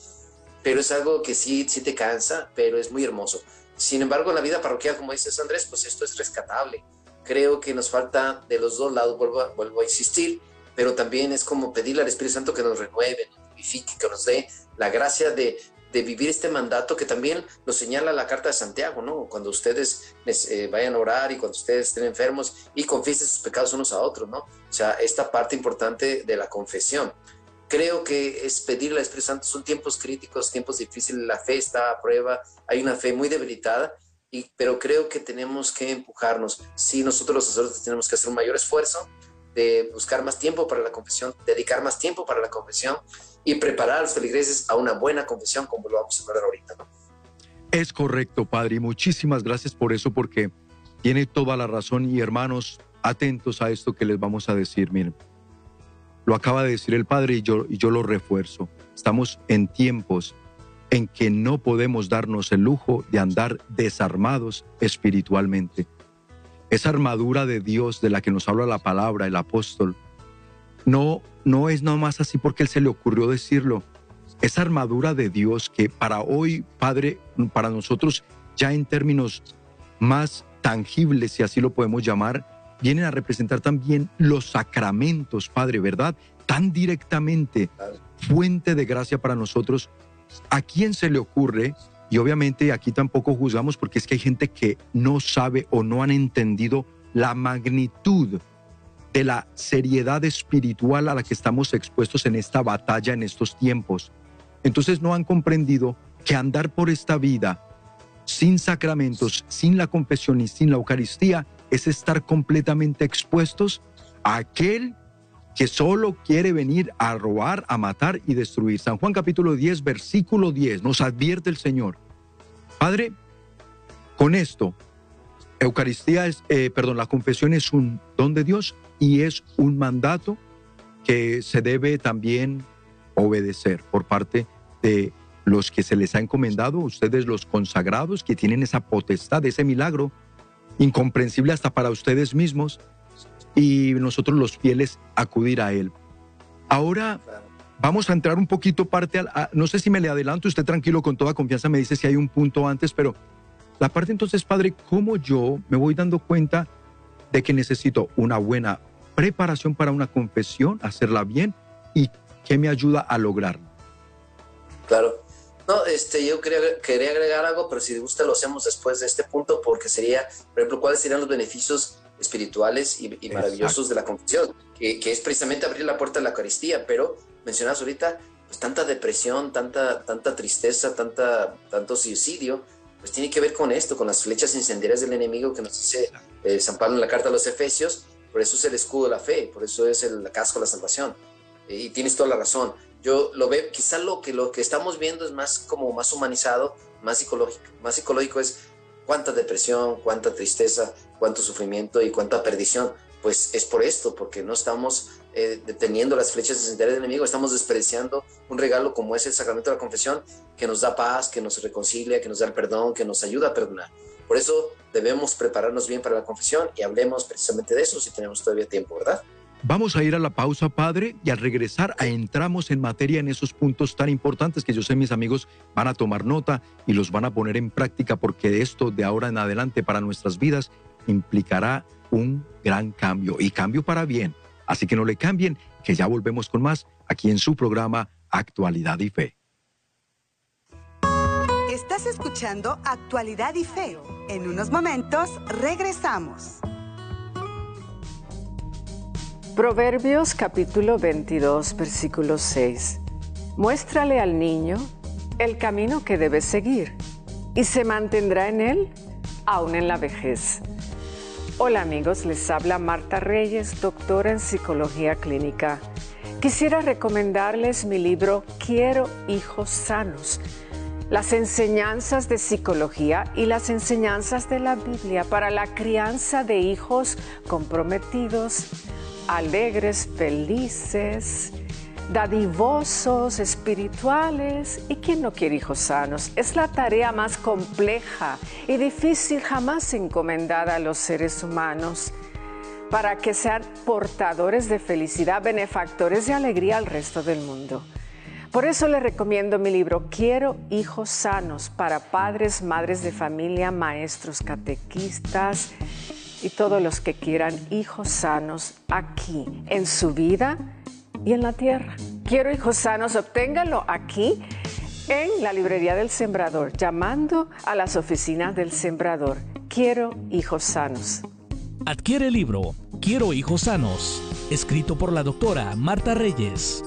[0.62, 3.42] pero es algo que sí, sí te cansa, pero es muy hermoso.
[3.80, 6.84] Sin embargo, en la vida parroquial, como dices Andrés, pues esto es rescatable.
[7.24, 10.38] Creo que nos falta de los dos lados, vuelvo a, vuelvo a insistir,
[10.76, 14.26] pero también es como pedirle al Espíritu Santo que nos renueve, nos vivifique, que nos
[14.26, 15.58] dé la gracia de,
[15.94, 19.26] de vivir este mandato que también lo señala la Carta de Santiago, ¿no?
[19.30, 23.72] Cuando ustedes eh, vayan a orar y cuando ustedes estén enfermos y confiesen sus pecados
[23.72, 24.40] unos a otros, ¿no?
[24.40, 27.14] O sea, esta parte importante de la confesión.
[27.70, 31.92] Creo que es pedirle al Espíritu Santo, son tiempos críticos, tiempos difíciles, la fe está
[31.92, 33.94] a prueba, hay una fe muy debilitada,
[34.28, 36.62] y, pero creo que tenemos que empujarnos.
[36.74, 39.08] Sí, nosotros los sacerdotes tenemos que hacer un mayor esfuerzo
[39.54, 42.96] de buscar más tiempo para la confesión, dedicar más tiempo para la confesión,
[43.44, 46.74] y preparar a los feligreses a una buena confesión como lo vamos a hablar ahorita.
[47.70, 50.50] Es correcto, Padre, y muchísimas gracias por eso, porque
[51.02, 55.14] tiene toda la razón y hermanos, atentos a esto que les vamos a decir, miren.
[56.30, 58.68] Lo acaba de decir el Padre y yo, yo lo refuerzo.
[58.94, 60.36] Estamos en tiempos
[60.90, 65.88] en que no podemos darnos el lujo de andar desarmados espiritualmente.
[66.70, 69.96] Esa armadura de Dios de la que nos habla la palabra, el apóstol,
[70.84, 73.82] no, no es nomás así porque Él se le ocurrió decirlo.
[74.40, 77.18] Esa armadura de Dios que para hoy, Padre,
[77.52, 78.22] para nosotros
[78.56, 79.42] ya en términos
[79.98, 86.14] más tangibles, si así lo podemos llamar, vienen a representar también los sacramentos, Padre, ¿verdad?
[86.46, 87.70] Tan directamente,
[88.16, 89.90] fuente de gracia para nosotros.
[90.48, 91.74] ¿A quién se le ocurre?
[92.10, 96.02] Y obviamente aquí tampoco juzgamos porque es que hay gente que no sabe o no
[96.02, 98.40] han entendido la magnitud
[99.12, 104.12] de la seriedad espiritual a la que estamos expuestos en esta batalla en estos tiempos.
[104.62, 107.64] Entonces no han comprendido que andar por esta vida
[108.24, 113.82] sin sacramentos, sin la confesión y sin la Eucaristía es estar completamente expuestos
[114.22, 114.94] a aquel
[115.54, 118.78] que solo quiere venir a robar, a matar y destruir.
[118.78, 121.98] San Juan capítulo 10, versículo 10, nos advierte el Señor.
[122.78, 123.12] Padre,
[124.16, 124.74] con esto,
[125.58, 130.38] Eucaristía es, eh, perdón, la confesión es un don de Dios y es un mandato
[131.04, 132.64] que se debe también
[133.14, 134.46] obedecer por parte
[134.82, 135.12] de
[135.44, 140.12] los que se les ha encomendado, ustedes los consagrados que tienen esa potestad, ese milagro
[140.78, 142.80] incomprensible hasta para ustedes mismos
[143.54, 145.92] y nosotros los fieles acudir a él.
[146.68, 147.20] Ahora
[147.80, 151.02] vamos a entrar un poquito parte al, no sé si me le adelanto, usted tranquilo
[151.02, 153.14] con toda confianza me dice si hay un punto antes, pero
[153.78, 156.68] la parte entonces, padre, cómo yo me voy dando cuenta
[157.32, 158.80] de que necesito una buena
[159.14, 161.54] preparación para una confesión, hacerla bien
[161.94, 162.10] y
[162.44, 163.68] qué me ayuda a lograrlo.
[164.86, 165.24] Claro.
[165.70, 169.22] No, este, yo quería, quería agregar algo, pero si gusta lo hacemos después de este
[169.22, 174.52] punto, porque sería, por ejemplo, cuáles serían los beneficios espirituales y, maravillosos de la confesión,
[174.76, 178.82] que, que, es precisamente abrir la puerta de la Eucaristía, pero mencionas ahorita, pues tanta
[178.82, 182.64] depresión, tanta, tanta tristeza, tanta, tanto suicidio,
[182.98, 186.10] pues tiene que ver con esto, con las flechas incendiarias del enemigo que nos dice
[186.42, 189.10] eh, San Pablo en la carta a los Efesios, por eso es el escudo de
[189.10, 191.14] la fe, por eso es el casco de la salvación.
[191.68, 194.98] Eh, y tienes toda la razón yo lo veo, quizá lo que, lo que estamos
[194.98, 197.64] viendo es más como más humanizado, más psicológico.
[197.82, 198.58] Más psicológico es
[199.06, 202.92] cuánta depresión, cuánta tristeza, cuánto sufrimiento y cuánta perdición.
[203.22, 207.52] Pues es por esto, porque no estamos eh, deteniendo las flechas incendiarias del enemigo, estamos
[207.52, 210.22] despreciando un regalo como es el sacramento de la confesión,
[210.56, 213.48] que nos da paz, que nos reconcilia, que nos da el perdón, que nos ayuda
[213.48, 213.90] a perdonar.
[214.26, 218.42] Por eso debemos prepararnos bien para la confesión y hablemos precisamente de eso si tenemos
[218.42, 219.22] todavía tiempo, ¿verdad?
[219.62, 223.52] Vamos a ir a la pausa, Padre, y al regresar entramos en materia en esos
[223.52, 227.26] puntos tan importantes que yo sé mis amigos van a tomar nota y los van
[227.26, 230.70] a poner en práctica porque esto de ahora en adelante para nuestras vidas
[231.06, 234.34] implicará un gran cambio y cambio para bien.
[234.66, 238.98] Así que no le cambien, que ya volvemos con más aquí en su programa Actualidad
[239.00, 239.36] y Fe.
[241.70, 243.98] Estás escuchando Actualidad y Fe.
[244.28, 246.60] En unos momentos regresamos.
[249.56, 253.00] Proverbios capítulo 22, versículo 6.
[253.56, 254.76] Muéstrale al niño
[255.38, 256.94] el camino que debe seguir
[257.56, 258.88] y se mantendrá en él
[259.46, 260.60] aún en la vejez.
[261.58, 265.80] Hola amigos, les habla Marta Reyes, doctora en psicología clínica.
[266.40, 270.40] Quisiera recomendarles mi libro Quiero hijos sanos,
[271.10, 277.18] las enseñanzas de psicología y las enseñanzas de la Biblia para la crianza de hijos
[277.48, 278.70] comprometidos
[279.28, 281.52] alegres, felices,
[282.12, 284.84] dadivosos, espirituales.
[284.88, 286.32] ¿Y quién no quiere hijos sanos?
[286.36, 292.12] Es la tarea más compleja y difícil jamás encomendada a los seres humanos
[292.90, 297.84] para que sean portadores de felicidad, benefactores de alegría al resto del mundo.
[298.50, 304.40] Por eso les recomiendo mi libro Quiero hijos sanos para padres, madres de familia, maestros,
[304.42, 305.72] catequistas
[306.42, 310.58] y todos los que quieran hijos sanos aquí, en su vida
[311.24, 311.96] y en la tierra.
[312.24, 314.42] Quiero hijos sanos, obténganlo aquí
[315.08, 319.38] en la librería del Sembrador, llamando a las oficinas del Sembrador.
[319.68, 321.22] Quiero hijos sanos.
[321.86, 326.84] Adquiere el libro Quiero hijos sanos, escrito por la doctora Marta Reyes,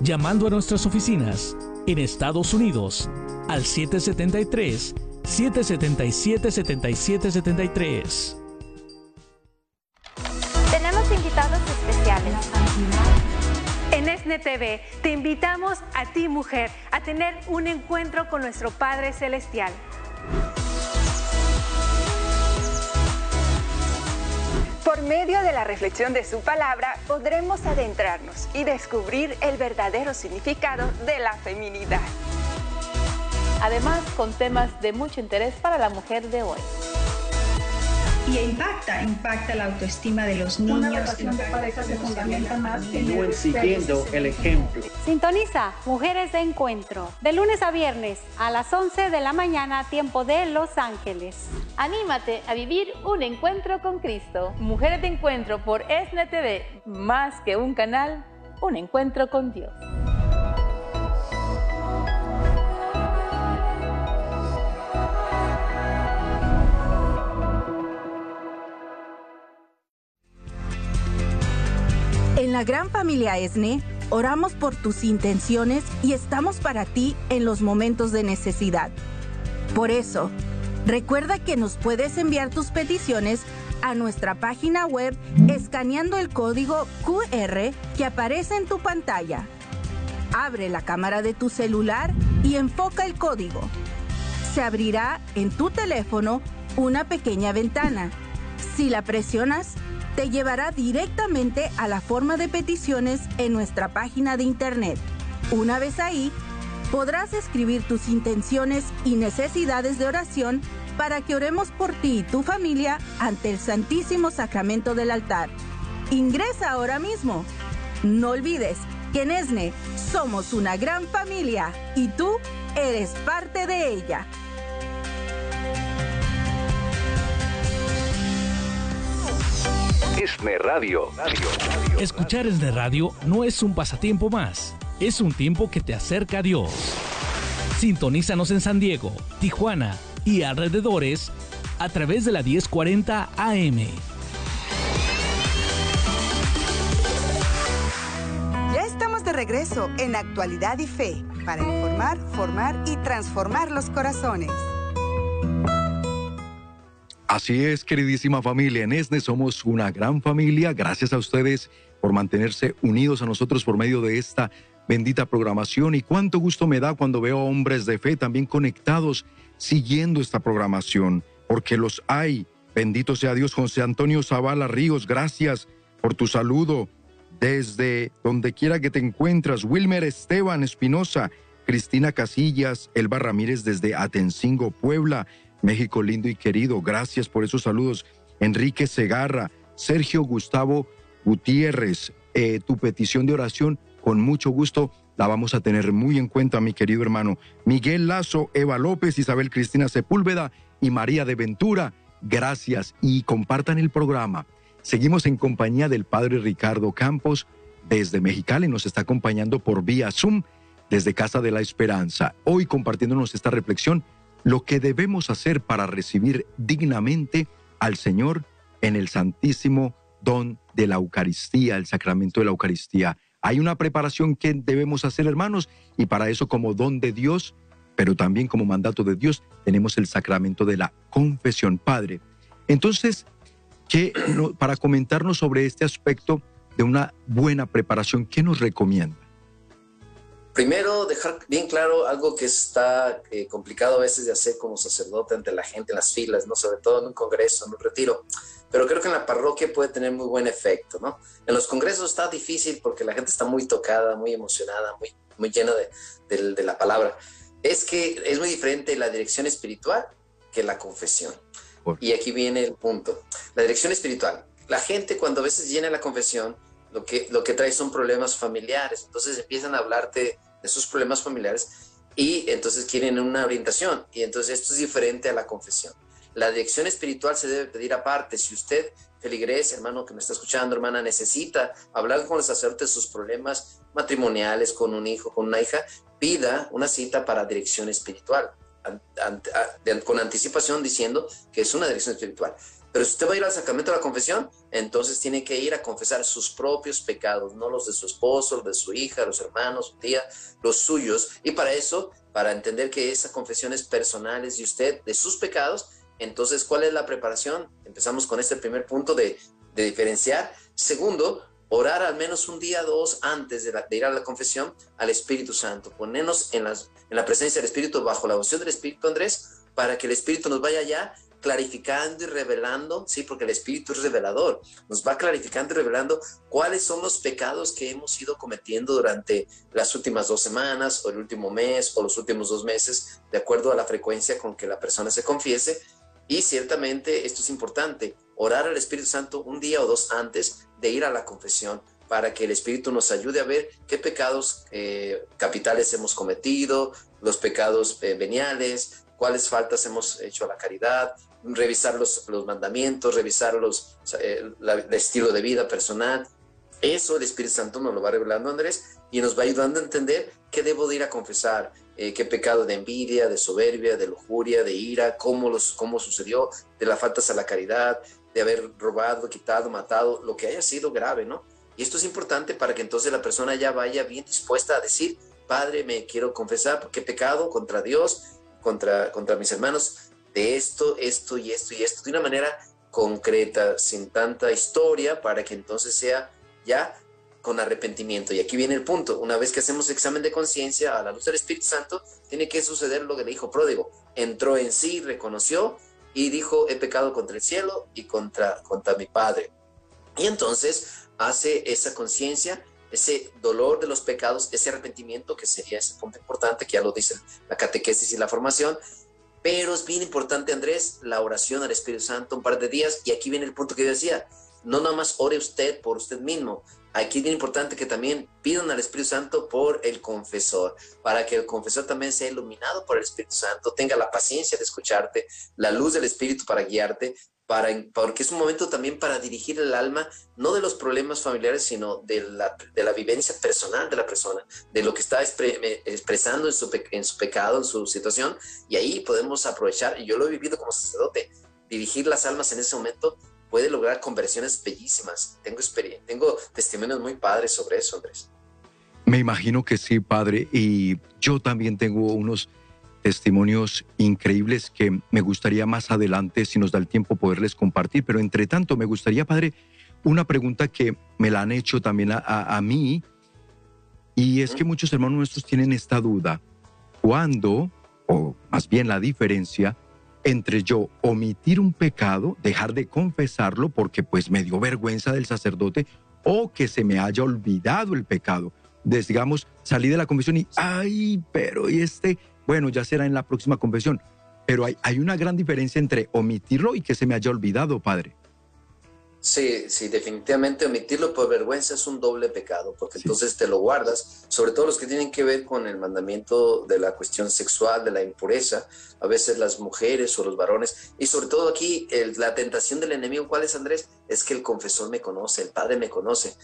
[0.00, 1.54] llamando a nuestras oficinas
[1.86, 3.10] en Estados Unidos
[3.48, 8.41] al 773 777 7773
[11.32, 12.34] invitados especiales.
[13.90, 19.14] En ESNE TV te invitamos a ti mujer a tener un encuentro con nuestro Padre
[19.14, 19.72] Celestial.
[24.84, 30.86] Por medio de la reflexión de su palabra podremos adentrarnos y descubrir el verdadero significado
[31.06, 32.00] de la feminidad.
[33.62, 36.58] Además, con temas de mucho interés para la mujer de hoy.
[38.28, 40.78] Y impacta, impacta la autoestima de los niños.
[40.78, 44.82] Una relación de pareja se fundamenta más en siguiendo el ejemplo.
[45.04, 50.24] Sintoniza Mujeres de Encuentro, de lunes a viernes a las 11 de la mañana, tiempo
[50.24, 51.48] de Los Ángeles.
[51.76, 54.54] Anímate a vivir un encuentro con Cristo.
[54.58, 58.24] Mujeres de Encuentro por ESNE TV, más que un canal,
[58.60, 59.72] un encuentro con Dios.
[72.52, 78.12] La gran familia ESNE, oramos por tus intenciones y estamos para ti en los momentos
[78.12, 78.90] de necesidad.
[79.74, 80.30] Por eso,
[80.84, 83.40] recuerda que nos puedes enviar tus peticiones
[83.80, 85.16] a nuestra página web
[85.48, 89.46] escaneando el código QR que aparece en tu pantalla.
[90.34, 92.12] Abre la cámara de tu celular
[92.44, 93.62] y enfoca el código.
[94.52, 96.42] Se abrirá en tu teléfono
[96.76, 98.10] una pequeña ventana.
[98.76, 99.76] Si la presionas,
[100.16, 104.98] te llevará directamente a la forma de peticiones en nuestra página de internet.
[105.50, 106.30] Una vez ahí,
[106.90, 110.60] podrás escribir tus intenciones y necesidades de oración
[110.96, 115.48] para que oremos por ti y tu familia ante el Santísimo Sacramento del altar.
[116.10, 117.44] Ingresa ahora mismo.
[118.02, 118.76] No olvides
[119.12, 119.72] que en ESNE
[120.12, 122.28] somos una gran familia y tú
[122.76, 124.26] eres parte de ella.
[130.22, 131.10] ESNE Radio.
[131.98, 136.42] Escuchar ESNE Radio no es un pasatiempo más, es un tiempo que te acerca a
[136.42, 136.70] Dios.
[137.80, 141.32] Sintonízanos en San Diego, Tijuana y alrededores
[141.80, 143.78] a través de la 1040 AM.
[148.72, 154.52] Ya estamos de regreso en Actualidad y Fe para informar, formar y transformar los corazones.
[157.32, 158.84] Así es, queridísima familia.
[158.84, 160.74] En ESNE somos una gran familia.
[160.74, 161.70] Gracias a ustedes
[162.02, 164.50] por mantenerse unidos a nosotros por medio de esta
[164.86, 165.94] bendita programación.
[165.94, 169.24] Y cuánto gusto me da cuando veo hombres de fe también conectados,
[169.56, 172.46] siguiendo esta programación, porque los hay.
[172.74, 175.06] Bendito sea Dios, José Antonio Zavala Ríos.
[175.06, 175.68] Gracias
[176.02, 176.90] por tu saludo.
[177.40, 181.30] Desde donde quiera que te encuentras, Wilmer Esteban Espinosa,
[181.64, 185.26] Cristina Casillas, Elba Ramírez desde Atencingo, Puebla.
[185.62, 188.04] México lindo y querido, gracias por esos saludos.
[188.40, 190.86] Enrique Segarra, Sergio Gustavo
[191.24, 196.28] Gutiérrez, eh, tu petición de oración, con mucho gusto la vamos a tener muy en
[196.28, 197.38] cuenta, mi querido hermano.
[197.64, 203.90] Miguel Lazo, Eva López, Isabel Cristina Sepúlveda y María de Ventura, gracias y compartan el
[203.90, 204.46] programa.
[204.80, 207.46] Seguimos en compañía del padre Ricardo Campos
[207.88, 210.42] desde Mexicali, nos está acompañando por vía Zoom
[210.90, 212.34] desde Casa de la Esperanza.
[212.44, 214.02] Hoy compartiéndonos esta reflexión
[214.44, 217.46] lo que debemos hacer para recibir dignamente
[217.78, 218.44] al Señor
[218.80, 223.18] en el santísimo don de la Eucaristía, el sacramento de la Eucaristía.
[223.40, 227.54] Hay una preparación que debemos hacer, hermanos, y para eso como don de Dios,
[227.96, 232.20] pero también como mandato de Dios, tenemos el sacramento de la confesión, Padre.
[232.68, 233.26] Entonces,
[233.88, 234.12] ¿qué,
[234.58, 236.40] para comentarnos sobre este aspecto
[236.76, 239.16] de una buena preparación, ¿qué nos recomienda?
[240.52, 245.34] Primero, dejar bien claro algo que está eh, complicado a veces de hacer como sacerdote
[245.34, 246.54] ante la gente en las filas, ¿no?
[246.54, 248.24] Sobre todo en un congreso, en un retiro.
[248.70, 251.18] Pero creo que en la parroquia puede tener muy buen efecto, ¿no?
[251.46, 255.50] En los congresos está difícil porque la gente está muy tocada, muy emocionada, muy, muy
[255.50, 255.72] llena
[256.28, 257.16] de, de la palabra.
[257.62, 260.06] Es que es muy diferente la dirección espiritual
[260.52, 261.34] que la confesión.
[261.98, 263.22] Y aquí viene el punto.
[263.54, 264.44] La dirección espiritual.
[264.68, 266.56] La gente cuando a veces llena la confesión,
[266.92, 269.04] lo que, lo que trae son problemas familiares.
[269.06, 271.68] Entonces empiezan a hablarte de sus problemas familiares
[272.14, 274.06] y entonces quieren una orientación.
[274.12, 275.94] Y entonces esto es diferente a la confesión.
[276.34, 278.38] La dirección espiritual se debe pedir aparte.
[278.38, 282.88] Si usted, feligrés, hermano que me está escuchando, hermana, necesita hablar con el sacerdote de
[282.88, 285.84] sus problemas matrimoniales, con un hijo, con una hija,
[286.18, 288.50] pida una cita para dirección espiritual,
[290.04, 292.54] con anticipación diciendo que es una dirección espiritual.
[292.92, 295.72] Pero si usted va a ir al sacramento de la confesión, entonces tiene que ir
[295.74, 299.40] a confesar sus propios pecados, no los de su esposo, los de su hija, los
[299.40, 300.22] hermanos, su tía,
[300.62, 301.30] los suyos.
[301.42, 305.36] Y para eso, para entender que esa confesión es personal, es de usted, de sus
[305.36, 305.88] pecados,
[306.22, 307.68] entonces, ¿cuál es la preparación?
[307.84, 309.38] Empezamos con este primer punto de,
[309.74, 310.54] diferenciar.
[310.74, 315.52] Segundo, orar al menos un día, dos antes de, ir a la confesión al Espíritu
[315.52, 315.90] Santo.
[315.96, 320.06] Ponernos en, en la presencia del Espíritu, bajo la unción del Espíritu Andrés, para que
[320.06, 325.06] el Espíritu nos vaya ya clarificando y revelando, sí, porque el Espíritu es revelador, nos
[325.06, 330.28] va clarificando y revelando cuáles son los pecados que hemos ido cometiendo durante las últimas
[330.28, 333.84] dos semanas o el último mes o los últimos dos meses, de acuerdo a la
[333.84, 335.82] frecuencia con que la persona se confiese.
[336.28, 340.88] Y ciertamente esto es importante, orar al Espíritu Santo un día o dos antes de
[340.88, 345.26] ir a la confesión para que el Espíritu nos ayude a ver qué pecados eh,
[345.38, 351.14] capitales hemos cometido, los pecados eh, veniales, cuáles faltas hemos hecho a la caridad,
[351.44, 356.26] revisar los, los mandamientos, revisar los, eh, el estilo de vida personal.
[356.80, 360.32] Eso el Espíritu Santo nos lo va revelando, Andrés, y nos va ayudando a entender
[360.50, 364.72] qué debo de ir a confesar, qué pecado de envidia, de soberbia, de lujuria, de
[364.72, 368.00] ira, cómo, los, cómo sucedió, de las faltas a la caridad,
[368.34, 371.44] de haber robado, quitado, matado, lo que haya sido grave, ¿no?
[371.76, 375.18] Y esto es importante para que entonces la persona ya vaya bien dispuesta a decir,
[375.46, 378.22] Padre, me quiero confesar he pecado contra Dios,
[378.60, 382.58] contra, contra mis hermanos, de esto, esto y esto y esto, de una manera
[382.90, 386.30] concreta, sin tanta historia, para que entonces sea
[386.64, 386.98] ya
[387.42, 388.32] con arrepentimiento.
[388.32, 391.24] Y aquí viene el punto, una vez que hacemos examen de conciencia a la luz
[391.24, 395.78] del Espíritu Santo, tiene que suceder lo que le dijo pródigo, entró en sí, reconoció
[396.14, 399.50] y dijo, he pecado contra el cielo y contra, contra mi Padre.
[400.16, 405.94] Y entonces hace esa conciencia, ese dolor de los pecados, ese arrepentimiento, que sería ese
[405.94, 407.16] punto importante, que ya lo dice
[407.48, 408.78] la catequesis y la formación.
[409.42, 413.00] Pero es bien importante, Andrés, la oración al Espíritu Santo un par de días.
[413.04, 414.28] Y aquí viene el punto que yo decía,
[414.64, 416.62] no nada más ore usted por usted mismo.
[416.94, 421.36] Aquí es bien importante que también pidan al Espíritu Santo por el confesor, para que
[421.36, 425.26] el confesor también sea iluminado por el Espíritu Santo, tenga la paciencia de escucharte,
[425.56, 427.14] la luz del Espíritu para guiarte,
[427.92, 431.98] porque es un momento también para dirigir el alma, no de los problemas familiares, sino
[431.98, 436.52] de la, de la vivencia personal de la persona, de lo que está expresando en
[436.52, 438.36] su, en su pecado, en su situación,
[438.68, 441.30] y ahí podemos aprovechar, y yo lo he vivido como sacerdote,
[441.68, 443.18] dirigir las almas en ese momento
[443.50, 445.38] puede lograr conversiones bellísimas.
[445.42, 445.58] Tengo,
[446.06, 448.30] tengo testimonios muy padres sobre eso, Andrés.
[449.04, 452.48] Me imagino que sí, padre, y yo también tengo unos
[453.02, 458.04] testimonios increíbles que me gustaría más adelante, si nos da el tiempo, poderles compartir.
[458.04, 459.52] Pero entre tanto, me gustaría, Padre,
[460.04, 463.02] una pregunta que me la han hecho también a, mí,
[464.14, 466.40] y es que muchos hermanos nuestros tienen esta duda.
[467.00, 467.70] ¿Cuándo,
[468.06, 469.76] o más bien la diferencia,
[470.24, 475.86] entre yo omitir un pecado, dejar de confesarlo porque pues me dio vergüenza del sacerdote,
[476.24, 478.52] o que se me haya olvidado el pecado?
[478.84, 483.22] digamos, salí de la confesión y, ay, pero y este bueno, ya será en la
[483.22, 484.00] próxima confesión.
[484.46, 488.16] Pero hay, hay una gran diferencia entre omitirlo y que se me haya olvidado, Padre.
[489.24, 494.24] Sí, sí, definitivamente omitirlo por vergüenza es un doble pecado, porque entonces te lo guardas,
[494.26, 497.92] sobre todo los que tienen que ver con el mandamiento de la cuestión sexual, de
[497.92, 498.66] la impureza,
[498.98, 501.86] a veces las mujeres o los varones, y sobre todo aquí
[502.16, 503.88] la tentación del enemigo, ¿cuál es Andrés?
[504.08, 506.34] Es que el confesor me conoce, el Padre me conoce.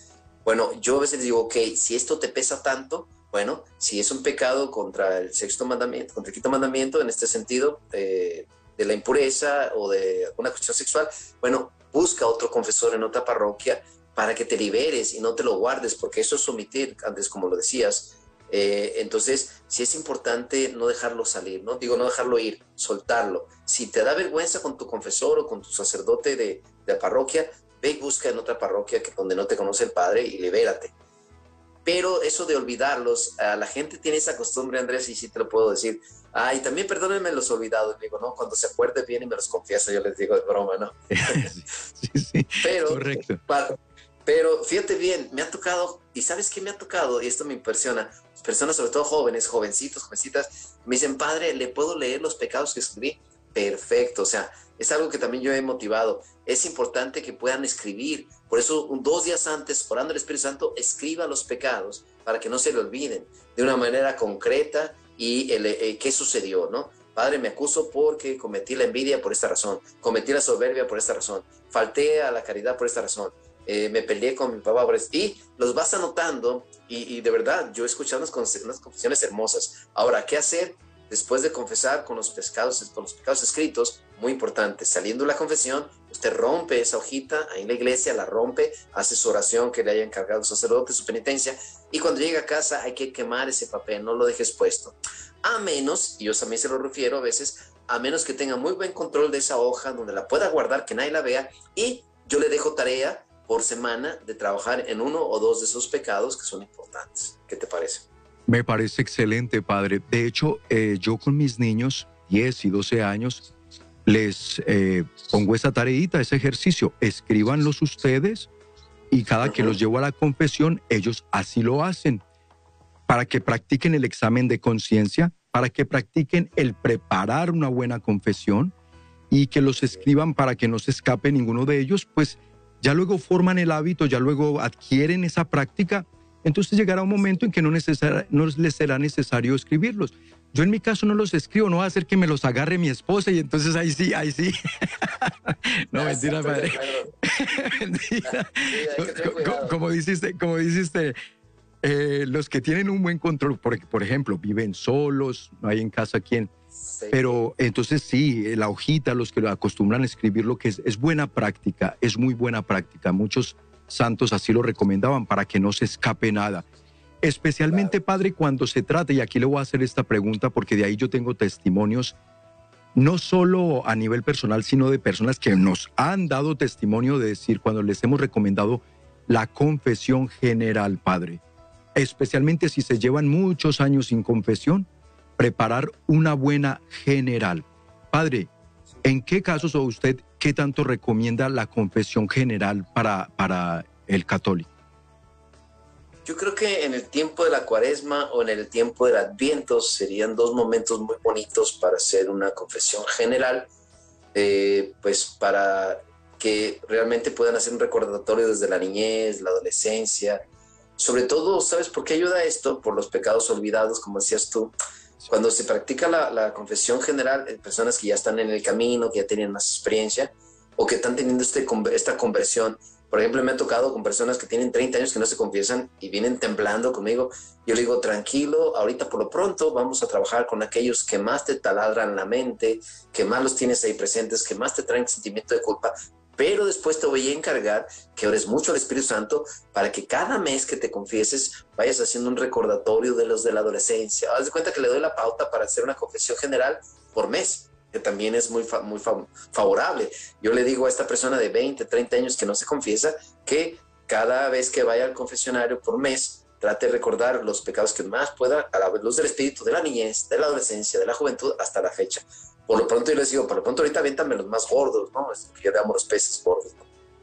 [0.44, 4.22] Bueno, yo a veces digo, ok, si esto te pesa tanto, bueno, si es un
[4.22, 8.46] pecado contra el sexto mandamiento, contra el quinto mandamiento, en este sentido, de
[8.84, 11.08] la impureza o de una cuestión sexual,
[11.40, 13.82] bueno, busca otro confesor en otra parroquia
[14.14, 17.48] para que te liberes y no te lo guardes, porque eso es omitir, antes como
[17.48, 18.16] lo decías.
[18.50, 21.76] Eh, entonces, sí es importante no dejarlo salir, ¿no?
[21.76, 23.46] Digo, no dejarlo ir, soltarlo.
[23.64, 27.50] Si te da vergüenza con tu confesor o con tu sacerdote de, de parroquia,
[27.80, 30.92] ve y busca en otra parroquia que, donde no te conoce el Padre y libérate
[31.88, 35.70] pero eso de olvidarlos, la gente tiene esa costumbre, Andrés, y sí te lo puedo
[35.70, 36.02] decir.
[36.34, 38.34] Ay, también perdónenme los olvidados, digo, ¿no?
[38.34, 40.92] Cuando se acuerde bien y me los confiesa, yo les digo de broma, ¿no?
[41.48, 43.40] sí, sí, pero, correcto.
[44.22, 47.22] pero fíjate bien, me ha tocado, y ¿sabes qué me ha tocado?
[47.22, 48.10] Y esto me impresiona,
[48.44, 52.80] personas, sobre todo jóvenes, jovencitos, jovencitas, me dicen, padre, ¿le puedo leer los pecados que
[52.80, 53.18] escribí?
[53.54, 56.22] Perfecto, o sea, es algo que también yo he motivado.
[56.44, 58.28] Es importante que puedan escribir.
[58.48, 62.58] Por eso, dos días antes, orando al Espíritu Santo, escriba los pecados para que no
[62.58, 63.26] se le olviden
[63.56, 66.90] de una manera concreta y eh, qué sucedió, ¿no?
[67.14, 71.14] Padre, me acuso porque cometí la envidia por esta razón, cometí la soberbia por esta
[71.14, 73.32] razón, falté a la caridad por esta razón,
[73.66, 74.86] eh, me peleé con mi papá.
[75.10, 78.30] Y los vas anotando y, de verdad, yo he escuchado unas,
[78.80, 79.88] confesiones hermosas.
[79.94, 80.74] Ahora, ¿qué hacer?
[81.10, 82.82] después de confesar con los pecados,
[83.42, 88.24] escritos, muy importante, saliendo la confesión, usted rompe esa hojita ahí en la iglesia, la
[88.24, 91.56] rompe, hace su oración que le haya encargado el sacerdote, su penitencia,
[91.90, 94.94] y cuando llega a casa hay que quemar ese papel, no lo dejes puesto.
[95.42, 98.72] A menos, y yo también se lo refiero a veces, a menos que tenga muy
[98.72, 102.38] buen control de esa hoja, donde la pueda guardar, que nadie la vea, y yo
[102.38, 106.44] le dejo tarea por semana de trabajar en uno o dos de esos pecados que
[106.44, 107.38] son importantes.
[107.48, 108.02] ¿Qué te parece?
[108.46, 110.02] Me parece excelente, padre.
[110.10, 113.54] De hecho, eh, yo con mis niños, 10 y 12 años,
[114.08, 116.94] les eh, pongo esa tareita, ese ejercicio.
[116.98, 118.48] Escríbanlos ustedes
[119.10, 122.22] y cada que los llevo a la confesión, ellos así lo hacen.
[123.06, 128.72] Para que practiquen el examen de conciencia, para que practiquen el preparar una buena confesión
[129.28, 132.38] y que los escriban para que no se escape ninguno de ellos, pues
[132.80, 136.06] ya luego forman el hábito, ya luego adquieren esa práctica,
[136.44, 140.14] entonces llegará un momento en que no, no les será necesario escribirlos.
[140.54, 142.78] Yo en mi caso no los escribo, no va a hacer que me los agarre
[142.78, 144.50] mi esposa y entonces ahí sí, ahí sí.
[145.92, 146.72] no, mentira, padre.
[147.80, 148.50] mentira.
[149.68, 151.14] como, dijiste, como dijiste,
[151.82, 155.90] eh, los que tienen un buen control, por, por ejemplo, viven solos, no hay en
[155.90, 156.50] casa quien.
[157.10, 160.98] Pero entonces sí, la hojita, los que lo acostumbran a escribir lo que es, es
[160.98, 163.12] buena práctica, es muy buena práctica.
[163.12, 166.64] Muchos santos así lo recomendaban para que no se escape nada.
[167.20, 170.84] Especialmente, Padre, cuando se trata, y aquí le voy a hacer esta pregunta porque de
[170.84, 172.16] ahí yo tengo testimonios,
[172.94, 177.60] no solo a nivel personal, sino de personas que nos han dado testimonio de decir
[177.60, 178.82] cuando les hemos recomendado
[179.26, 181.40] la confesión general, Padre.
[181.94, 184.86] Especialmente si se llevan muchos años sin confesión,
[185.36, 187.64] preparar una buena general.
[188.10, 188.48] Padre,
[189.02, 194.77] ¿en qué casos o usted qué tanto recomienda la confesión general para, para el católico?
[196.28, 199.80] Yo creo que en el tiempo de la cuaresma o en el tiempo del adviento
[199.80, 203.66] serían dos momentos muy bonitos para hacer una confesión general,
[204.34, 206.02] eh, pues para
[206.38, 210.42] que realmente puedan hacer un recordatorio desde la niñez, la adolescencia.
[210.96, 212.82] Sobre todo, ¿sabes por qué ayuda esto?
[212.82, 214.70] Por los pecados olvidados, como decías tú.
[215.30, 219.10] Cuando se practica la, la confesión general, en personas que ya están en el camino,
[219.10, 220.30] que ya tienen más experiencia
[220.76, 222.78] o que están teniendo este, esta conversión
[223.10, 225.90] por ejemplo, me ha tocado con personas que tienen 30 años que no se confiesan
[225.98, 227.30] y vienen temblando conmigo.
[227.66, 231.46] Yo le digo, tranquilo, ahorita por lo pronto vamos a trabajar con aquellos que más
[231.46, 232.80] te taladran la mente,
[233.12, 235.94] que más los tienes ahí presentes, que más te traen sentimiento de culpa.
[236.36, 240.38] Pero después te voy a encargar que ores mucho al Espíritu Santo para que cada
[240.38, 244.30] mes que te confieses vayas haciendo un recordatorio de los de la adolescencia.
[244.36, 246.78] Haz de cuenta que le doy la pauta para hacer una confesión general
[247.14, 249.00] por mes que también es muy, muy
[249.52, 250.10] favorable.
[250.42, 253.14] Yo le digo a esta persona de 20, 30 años que no se confiesa
[253.46, 258.02] que cada vez que vaya al confesionario por mes, trate de recordar los pecados que
[258.02, 261.14] más pueda a la luz del espíritu de la niñez, de la adolescencia, de la
[261.14, 262.20] juventud hasta la fecha.
[262.66, 265.28] Por lo pronto yo les digo, por lo pronto ahorita véntame los más gordos, ¿no?
[265.62, 266.74] Ya damos los peces gordos.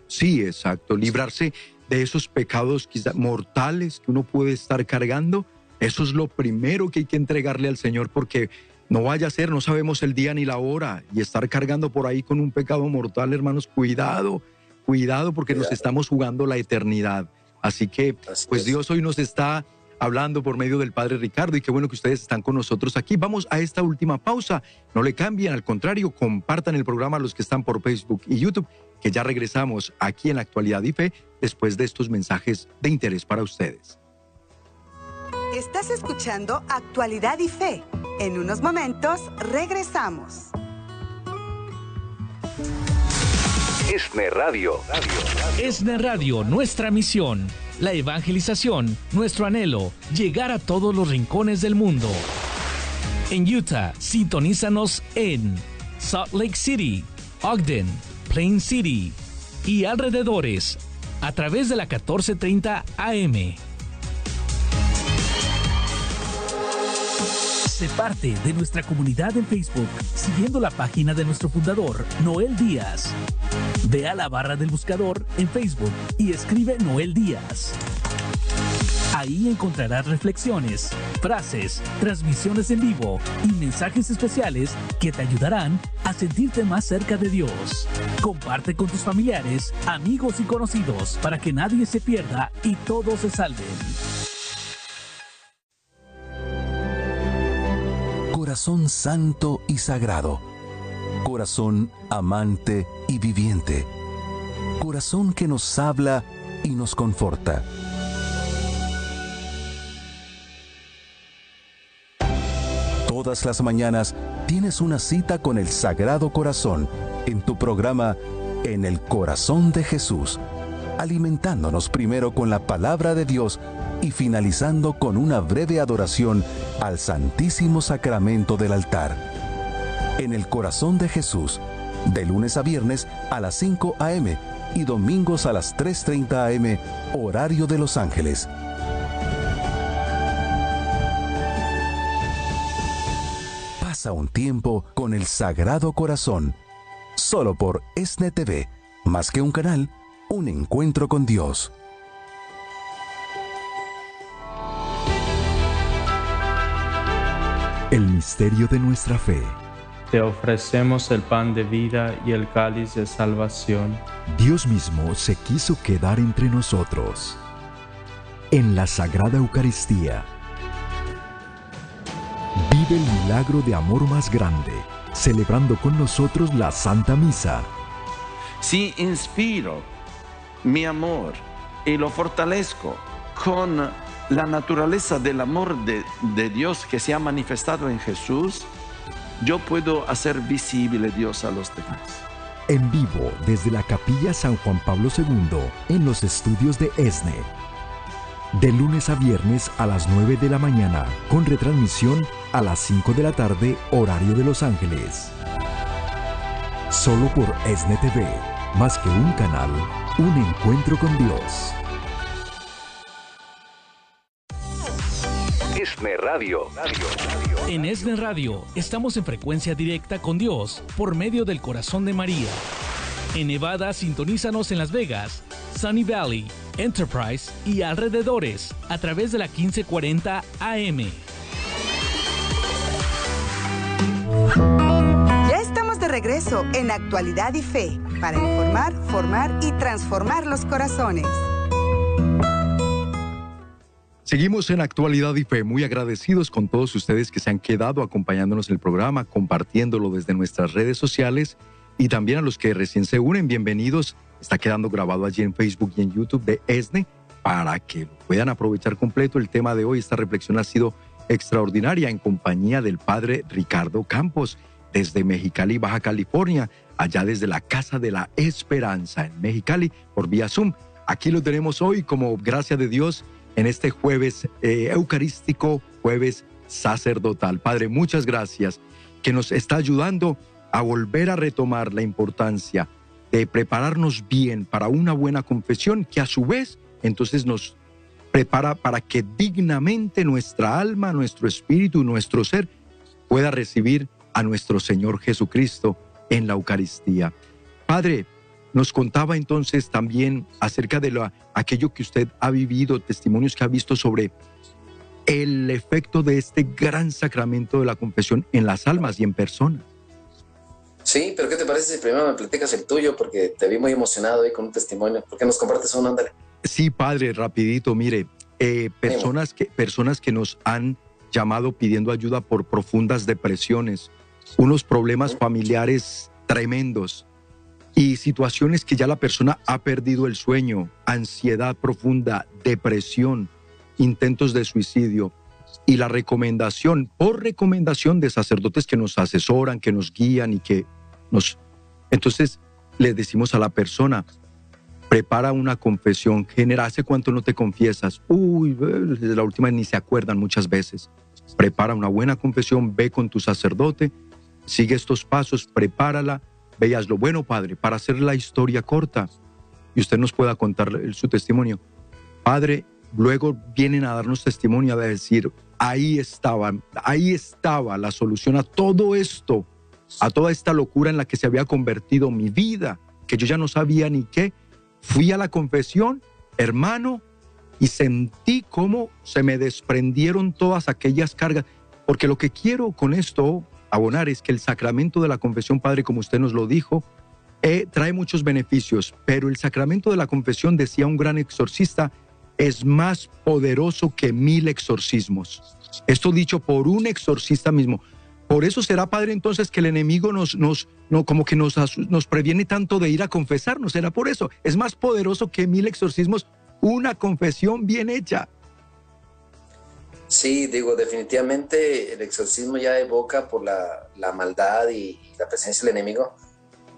[0.07, 0.95] Sí, exacto.
[0.95, 1.53] Librarse
[1.89, 5.45] de esos pecados quizá mortales que uno puede estar cargando,
[5.79, 8.49] eso es lo primero que hay que entregarle al Señor porque
[8.89, 12.05] no vaya a ser, no sabemos el día ni la hora y estar cargando por
[12.05, 14.41] ahí con un pecado mortal, hermanos, cuidado,
[14.85, 17.29] cuidado porque nos estamos jugando la eternidad.
[17.61, 18.15] Así que,
[18.47, 19.65] pues Dios hoy nos está
[19.99, 23.15] hablando por medio del Padre Ricardo y qué bueno que ustedes están con nosotros aquí.
[23.15, 24.61] Vamos a esta última pausa.
[24.93, 28.37] No le cambien, al contrario, compartan el programa a los que están por Facebook y
[28.37, 28.67] YouTube,
[29.01, 31.11] que ya regresamos aquí en la actualidad y fe
[31.41, 33.99] después de estos mensajes de interés para ustedes.
[35.55, 37.81] Estás escuchando Actualidad y Fe.
[38.19, 40.49] En unos momentos regresamos.
[43.89, 44.81] ESNE Radio.
[45.57, 47.47] ESNE Radio, nuestra misión.
[47.79, 52.09] La evangelización, nuestro anhelo, llegar a todos los rincones del mundo.
[53.29, 55.55] En Utah, sintonízanos en
[55.99, 57.05] Salt Lake City,
[57.43, 57.87] Ogden,
[58.27, 59.13] Plain City
[59.65, 60.77] y alrededores
[61.21, 63.55] a través de la 1430 AM
[67.75, 73.09] Sé parte de nuestra comunidad en Facebook siguiendo la página de nuestro fundador, Noel Díaz.
[73.89, 77.73] Ve a la barra del buscador en Facebook y escribe Noel Díaz.
[79.13, 84.71] Ahí encontrarás reflexiones, frases, transmisiones en vivo y mensajes especiales
[85.01, 87.89] que te ayudarán a sentirte más cerca de Dios.
[88.21, 93.29] Comparte con tus familiares, amigos y conocidos para que nadie se pierda y todos se
[93.29, 94.14] salven.
[98.55, 100.39] Corazón santo y sagrado,
[101.25, 103.85] corazón amante y viviente,
[104.79, 106.23] corazón que nos habla
[106.63, 107.65] y nos conforta.
[113.09, 114.15] Todas las mañanas
[114.47, 116.87] tienes una cita con el Sagrado Corazón
[117.25, 118.15] en tu programa
[118.63, 120.39] En el Corazón de Jesús,
[120.97, 123.59] alimentándonos primero con la palabra de Dios
[124.05, 126.43] y finalizando con una breve adoración
[126.79, 129.17] al Santísimo Sacramento del altar.
[130.19, 131.59] En el corazón de Jesús,
[132.13, 134.37] de lunes a viernes a las 5 a.m.
[134.75, 136.79] y domingos a las 3.30 a.m.
[137.15, 138.47] horario de Los Ángeles.
[143.81, 146.53] Pasa un tiempo con el Sagrado Corazón,
[147.15, 148.69] solo por ESNE TV,
[149.03, 149.89] más que un canal,
[150.29, 151.71] un encuentro con Dios.
[157.91, 159.43] El misterio de nuestra fe.
[160.09, 163.95] te ofrecemos el pan de vida y el cáliz de salvación.
[164.39, 167.37] Dios mismo se quiso quedar entre nosotros.
[168.49, 170.23] En la Sagrada Eucaristía,
[172.71, 174.73] vive el milagro de amor más grande,
[175.13, 177.61] celebrando con nosotros la Santa Misa.
[178.61, 179.81] Si inspiro
[180.63, 181.33] mi amor
[181.85, 182.95] y lo fortalezco
[183.43, 183.91] con
[184.29, 188.65] la naturaleza del amor de, Dios que se ha manifestado en Jesús,
[189.43, 191.99] yo puedo hacer visible Dios a los demás.
[192.67, 195.59] En vivo desde la Capilla San Juan Pablo II
[195.89, 197.35] en los estudios de ESNE.
[198.53, 203.13] De lunes a viernes a las 9 de la mañana, con retransmisión a las 5
[203.13, 205.31] de la tarde, horario de Los Ángeles.
[206.89, 208.25] Solo por ESNE TV,
[208.77, 209.69] más que un canal,
[210.17, 211.73] un encuentro con Dios.
[215.95, 216.67] ESNE Radio.
[217.69, 222.49] En ESNE Radio estamos en frecuencia directa con Dios por medio del corazón de María.
[223.33, 225.43] En Nevada, sintonízanos en Las Vegas,
[225.79, 230.99] Sunny Valley, Enterprise y alrededores a través de la 1540 AM.
[235.49, 241.25] Ya estamos de regreso en Actualidad y Fe para informar, formar y transformar los corazones.
[244.25, 248.73] Seguimos en Actualidad y muy agradecidos con todos ustedes que se han quedado acompañándonos en
[248.73, 251.57] el programa, compartiéndolo desde nuestras redes sociales
[251.99, 254.15] y también a los que recién se unen, bienvenidos.
[254.41, 257.05] Está quedando grabado allí en Facebook y en YouTube de ESNE
[257.43, 259.37] para que lo puedan aprovechar completo.
[259.37, 260.95] El tema de hoy, esta reflexión ha sido
[261.29, 264.57] extraordinaria en compañía del padre Ricardo Campos
[264.91, 270.49] desde Mexicali, Baja California, allá desde la Casa de la Esperanza en Mexicali por vía
[270.49, 270.73] Zoom.
[271.05, 273.23] Aquí lo tenemos hoy como gracia de Dios
[273.55, 277.59] en este jueves eh, eucarístico, jueves sacerdotal.
[277.59, 278.79] Padre, muchas gracias
[279.21, 280.37] que nos está ayudando
[280.71, 282.87] a volver a retomar la importancia
[283.31, 287.75] de prepararnos bien para una buena confesión que a su vez entonces nos
[288.31, 292.67] prepara para que dignamente nuestra alma, nuestro espíritu, nuestro ser
[293.27, 295.97] pueda recibir a nuestro Señor Jesucristo
[296.29, 297.31] en la Eucaristía.
[297.85, 298.25] Padre,
[298.75, 303.67] nos contaba entonces también acerca de lo, aquello que usted ha vivido, testimonios que ha
[303.67, 304.31] visto sobre
[305.25, 309.81] el efecto de este gran sacramento de la confesión en las almas y en personas.
[311.03, 313.15] Sí, pero ¿qué te parece si primero me platicas el tuyo?
[313.15, 315.23] Porque te vi muy emocionado ahí con un testimonio.
[315.23, 316.09] ¿Por qué nos compartes uno?
[316.09, 316.31] Ándale.
[316.63, 318.27] Sí, padre, rapidito, mire,
[318.59, 320.97] eh, personas, que, personas que nos han
[321.31, 324.11] llamado pidiendo ayuda por profundas depresiones,
[324.57, 327.25] unos problemas familiares tremendos,
[327.95, 333.49] y situaciones que ya la persona ha perdido el sueño, ansiedad profunda, depresión,
[333.97, 335.31] intentos de suicidio
[335.85, 340.85] y la recomendación, por recomendación de sacerdotes que nos asesoran, que nos guían y que
[341.31, 341.57] nos...
[342.11, 342.59] Entonces
[342.97, 344.25] le decimos a la persona,
[345.07, 346.87] prepara una confesión general.
[346.87, 348.21] ¿Hace cuánto no te confiesas?
[348.27, 351.09] Uy, desde la última ni se acuerdan muchas veces.
[351.55, 354.11] Prepara una buena confesión, ve con tu sacerdote,
[354.65, 356.41] sigue estos pasos, prepárala
[356.79, 359.29] Veías lo bueno, Padre, para hacer la historia corta
[359.95, 361.79] y usted nos pueda contar su testimonio.
[362.43, 366.73] Padre, luego vienen a darnos testimonio de decir, ahí estaba,
[367.03, 369.65] ahí estaba la solución a todo esto,
[370.19, 373.57] a toda esta locura en la que se había convertido mi vida, que yo ya
[373.57, 374.53] no sabía ni qué.
[375.01, 376.21] Fui a la confesión,
[376.57, 377.21] hermano,
[377.79, 381.65] y sentí cómo se me desprendieron todas aquellas cargas,
[382.05, 383.63] porque lo que quiero con esto,
[383.95, 387.03] abonar es que el sacramento de la confesión, Padre, como usted nos lo dijo,
[387.61, 392.11] eh, trae muchos beneficios, pero el sacramento de la confesión, decía un gran exorcista,
[392.57, 395.75] es más poderoso que mil exorcismos.
[396.07, 398.01] Esto dicho por un exorcista mismo.
[398.47, 402.27] Por eso será, Padre, entonces que el enemigo nos, nos, no, como que nos, nos
[402.27, 403.93] previene tanto de ir a confesarnos.
[403.93, 404.51] Será por eso.
[404.63, 406.45] Es más poderoso que mil exorcismos
[406.81, 408.47] una confesión bien hecha.
[410.35, 416.35] Sí, digo, definitivamente el exorcismo ya evoca por la, maldad y, la presencia del enemigo,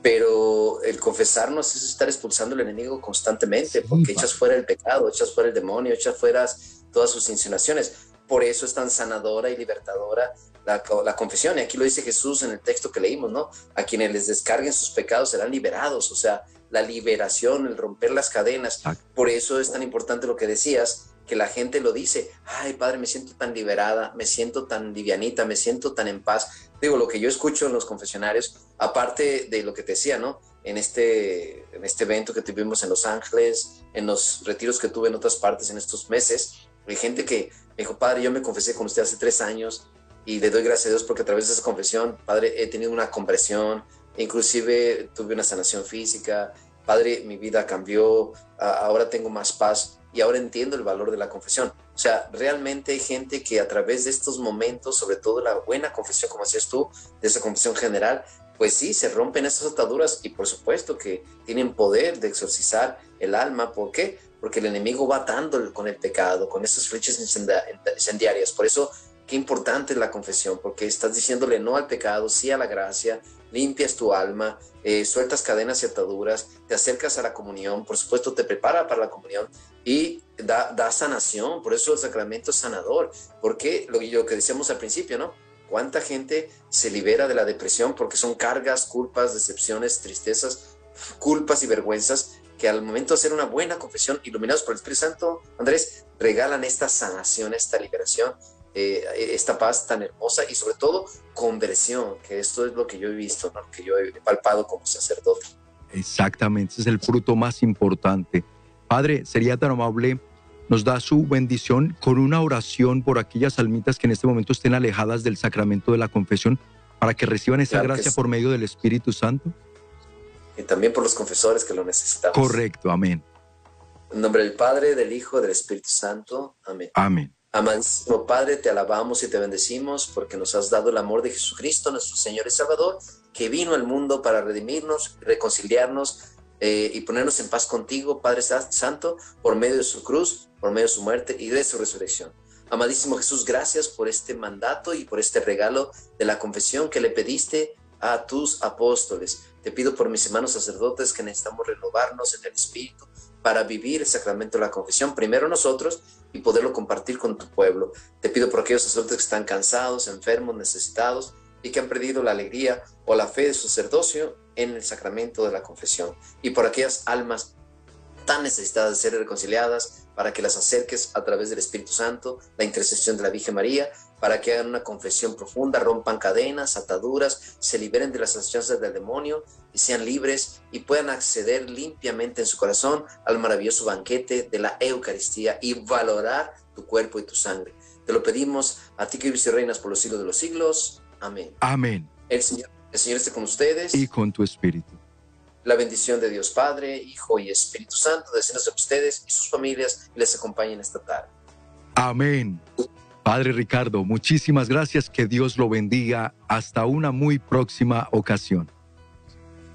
[0.01, 5.35] pero el confesarnos es estar expulsando al enemigo constantemente, porque echas fuera el pecado, echas
[5.35, 6.47] fuera el demonio, echas fuera
[6.91, 8.07] todas sus insinuaciones.
[8.27, 10.33] Por eso es tan sanadora y libertadora
[10.65, 11.59] la, la, confesión.
[11.59, 13.51] Y aquí lo dice Jesús en el texto que leímos, ¿no?
[13.75, 18.31] A quienes les descarguen sus pecados serán liberados, o sea, la liberación, el romper las
[18.31, 18.81] cadenas.
[19.13, 22.97] Por eso es tan importante lo que decías, que la gente lo dice, ay padre,
[22.97, 26.69] me siento tan liberada, me siento tan livianita, me siento tan en paz.
[26.81, 30.39] Digo, lo que yo escucho en los confesionarios, aparte de lo que te decía, ¿no?
[30.63, 35.09] En este, en este evento que tuvimos en Los Ángeles, en los retiros que tuve
[35.09, 38.73] en otras partes en estos meses, hay gente que me dijo, padre, yo me confesé
[38.73, 39.87] con usted hace tres años
[40.25, 42.91] y le doy gracias a Dios porque a través de esa confesión, Padre, he tenido
[42.91, 43.83] una conversión,
[44.17, 46.53] inclusive tuve una sanación física,
[46.85, 51.29] Padre, mi vida cambió, ahora tengo más paz y ahora entiendo el valor de la
[51.29, 51.71] confesión.
[51.93, 55.93] O sea, realmente hay gente que a través de estos momentos, sobre todo la buena
[55.93, 56.89] confesión, como decías tú,
[57.21, 58.25] de esa confesión general,
[58.57, 63.35] pues sí, se rompen esas ataduras y por supuesto que tienen poder de exorcizar el
[63.35, 63.73] alma.
[63.73, 64.17] ¿Por qué?
[64.41, 68.51] Porque el enemigo va atando con el pecado, con esas flechas incendiarias.
[68.53, 68.89] Por eso,
[69.27, 73.21] qué importante es la confesión, porque estás diciéndole no al pecado, sí a la gracia,
[73.51, 78.33] limpias tu alma, eh, sueltas cadenas y ataduras, te acercas a la comunión, por supuesto
[78.33, 79.47] te prepara para la comunión
[79.83, 84.77] y da, sanación, por eso el sacramento es sanador, porque lo, lo que decíamos al
[84.77, 85.33] principio, ¿no?
[85.69, 90.77] ¿Cuánta gente se libera de la depresión porque son cargas, culpas, decepciones, tristezas,
[91.19, 95.01] culpas y vergüenzas que al momento de hacer una buena confesión, iluminados por el Espíritu
[95.01, 98.33] Santo, Andrés, regalan esta sanación, esta liberación,
[98.79, 103.09] eh, esta paz tan hermosa y sobre todo conversión, que esto es lo que yo
[103.09, 105.47] he visto, lo que yo he palpado como sacerdote.
[105.93, 108.43] Exactamente, ese es el fruto más importante.
[108.87, 110.19] Padre, sería tan amable
[110.69, 114.73] nos da su bendición con una oración por aquellas almitas que en este momento estén
[114.73, 116.59] alejadas del sacramento de la confesión
[116.99, 119.51] para que reciban esa gracia por medio del Espíritu Santo.
[120.57, 122.31] Y también por los confesores que lo necesitan.
[122.33, 123.23] Correcto, amén.
[124.11, 126.57] En nombre del Padre, del Hijo, del Espíritu Santo.
[126.65, 126.89] Amén.
[126.93, 127.36] Amén.
[127.53, 131.91] Amantísimo Padre, te alabamos y te bendecimos porque nos has dado el amor de Jesucristo,
[131.91, 132.99] nuestro Señor y Salvador,
[133.33, 136.23] que vino al mundo para redimirnos, reconciliarnos
[136.59, 140.87] eh, y ponernos en paz contigo, Padre Santo, por medio de su cruz, por medio
[140.87, 142.33] de su muerte y de su resurrección.
[142.69, 147.11] Amadísimo Jesús, gracias por este mandato y por este regalo de la confesión que le
[147.11, 149.43] pediste a tus apóstoles.
[149.63, 153.07] Te pido por mis hermanos sacerdotes que necesitamos renovarnos en el Espíritu
[153.41, 156.01] para vivir el sacramento de la confesión, primero nosotros
[156.33, 157.91] y poderlo compartir con tu pueblo.
[158.21, 162.31] Te pido por aquellos sacerdotes que están cansados, enfermos, necesitados y que han perdido la
[162.31, 166.65] alegría o la fe de su sacerdocio en el sacramento de la confesión y por
[166.65, 167.55] aquellas almas
[168.25, 172.65] tan necesitadas de ser reconciliadas, para que las acerques a través del Espíritu Santo, la
[172.65, 177.77] intercesión de la Virgen María, para que hagan una confesión profunda, rompan cadenas, ataduras, se
[177.77, 179.43] liberen de las asociaciones del demonio
[179.73, 184.77] y sean libres y puedan acceder limpiamente en su corazón al maravilloso banquete de la
[184.79, 187.73] Eucaristía y valorar tu cuerpo y tu sangre.
[188.05, 191.01] Te lo pedimos a ti que vives y reinas por los siglos de los siglos.
[191.19, 191.53] Amén.
[191.59, 192.09] Amén.
[192.29, 193.93] El Señor el Señor esté con ustedes.
[193.93, 194.93] Y con tu espíritu.
[195.63, 200.09] La bendición de Dios Padre, Hijo y Espíritu Santo descienda sobre ustedes y sus familias
[200.15, 201.27] y les acompañen esta tarde.
[201.95, 202.59] Amén.
[203.27, 205.09] Padre Ricardo, muchísimas gracias.
[205.09, 206.33] Que Dios lo bendiga.
[206.47, 208.71] Hasta una muy próxima ocasión.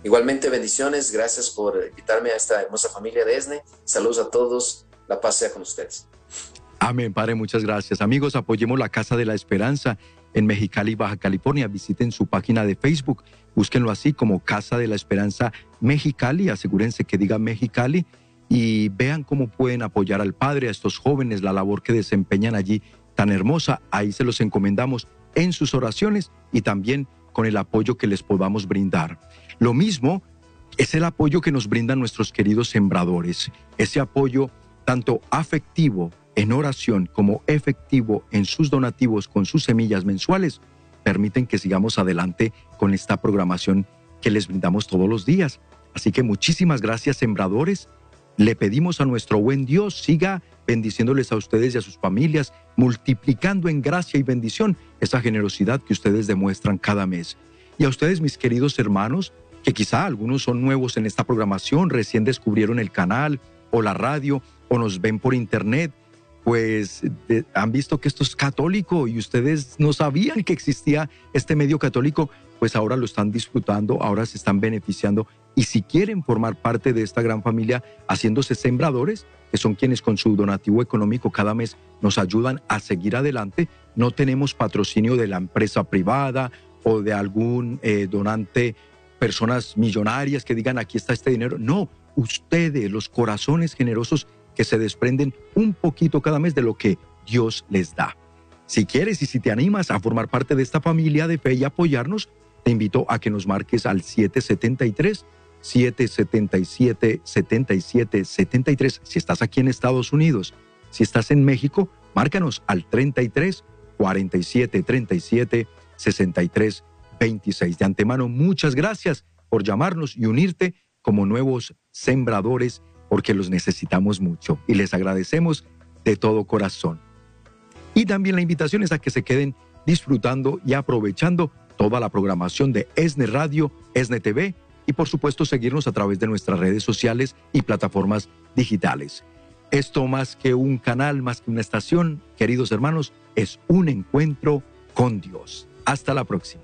[0.02, 1.12] Igualmente, bendiciones.
[1.12, 3.62] Gracias por invitarme a esta hermosa familia de ESNE.
[3.84, 4.86] Saludos a todos.
[5.06, 6.08] La paz sea con ustedes.
[6.78, 7.34] Amén, Padre.
[7.34, 8.00] Muchas gracias.
[8.00, 9.98] Amigos, apoyemos la Casa de la Esperanza
[10.32, 11.68] en Mexicali, Baja California.
[11.68, 13.22] Visiten su página de Facebook,
[13.54, 18.06] búsquenlo así como Casa de la Esperanza Mexicali, asegúrense que diga Mexicali
[18.48, 22.82] y vean cómo pueden apoyar al Padre, a estos jóvenes, la labor que desempeñan allí
[23.14, 23.80] tan hermosa.
[23.90, 28.68] Ahí se los encomendamos en sus oraciones y también con el apoyo que les podamos
[28.68, 29.18] brindar.
[29.58, 30.22] Lo mismo
[30.78, 34.50] es el apoyo que nos brindan nuestros queridos sembradores, ese apoyo
[34.84, 40.60] tanto afectivo en oración como efectivo en sus donativos con sus semillas mensuales,
[41.02, 43.86] permiten que sigamos adelante con esta programación
[44.20, 45.60] que les brindamos todos los días.
[45.94, 47.88] Así que muchísimas gracias, sembradores.
[48.38, 53.68] Le pedimos a nuestro buen Dios siga bendiciéndoles a ustedes y a sus familias, multiplicando
[53.68, 57.36] en gracia y bendición esa generosidad que ustedes demuestran cada mes.
[57.78, 59.32] Y a ustedes, mis queridos hermanos,
[59.62, 63.40] que quizá algunos son nuevos en esta programación, recién descubrieron el canal
[63.70, 65.92] o la radio o nos ven por internet,
[66.44, 67.02] pues
[67.54, 72.30] han visto que esto es católico y ustedes no sabían que existía este medio católico,
[72.62, 77.02] pues ahora lo están disfrutando, ahora se están beneficiando y si quieren formar parte de
[77.02, 82.18] esta gran familia haciéndose sembradores, que son quienes con su donativo económico cada mes nos
[82.18, 86.52] ayudan a seguir adelante, no tenemos patrocinio de la empresa privada
[86.84, 88.76] o de algún eh, donante,
[89.18, 94.78] personas millonarias que digan aquí está este dinero, no, ustedes, los corazones generosos que se
[94.78, 96.96] desprenden un poquito cada mes de lo que
[97.26, 98.16] Dios les da.
[98.66, 101.64] Si quieres y si te animas a formar parte de esta familia de fe y
[101.64, 102.28] apoyarnos,
[102.62, 105.24] te invito a que nos marques al 773
[105.60, 110.54] 777 77 73 si estás aquí en Estados Unidos.
[110.90, 113.64] Si estás en México, márcanos al 33
[113.96, 116.84] 47 37 63
[117.18, 117.78] 26.
[117.78, 124.58] De antemano, muchas gracias por llamarnos y unirte como nuevos sembradores porque los necesitamos mucho
[124.66, 125.64] y les agradecemos
[126.04, 127.00] de todo corazón.
[127.94, 129.54] Y también la invitación es a que se queden
[129.86, 131.52] disfrutando y aprovechando
[131.82, 134.54] toda la programación de ESNE Radio, ESNE TV
[134.86, 139.24] y por supuesto seguirnos a través de nuestras redes sociales y plataformas digitales.
[139.72, 144.62] Esto más que un canal, más que una estación, queridos hermanos, es un encuentro
[144.94, 145.66] con Dios.
[145.84, 146.62] Hasta la próxima.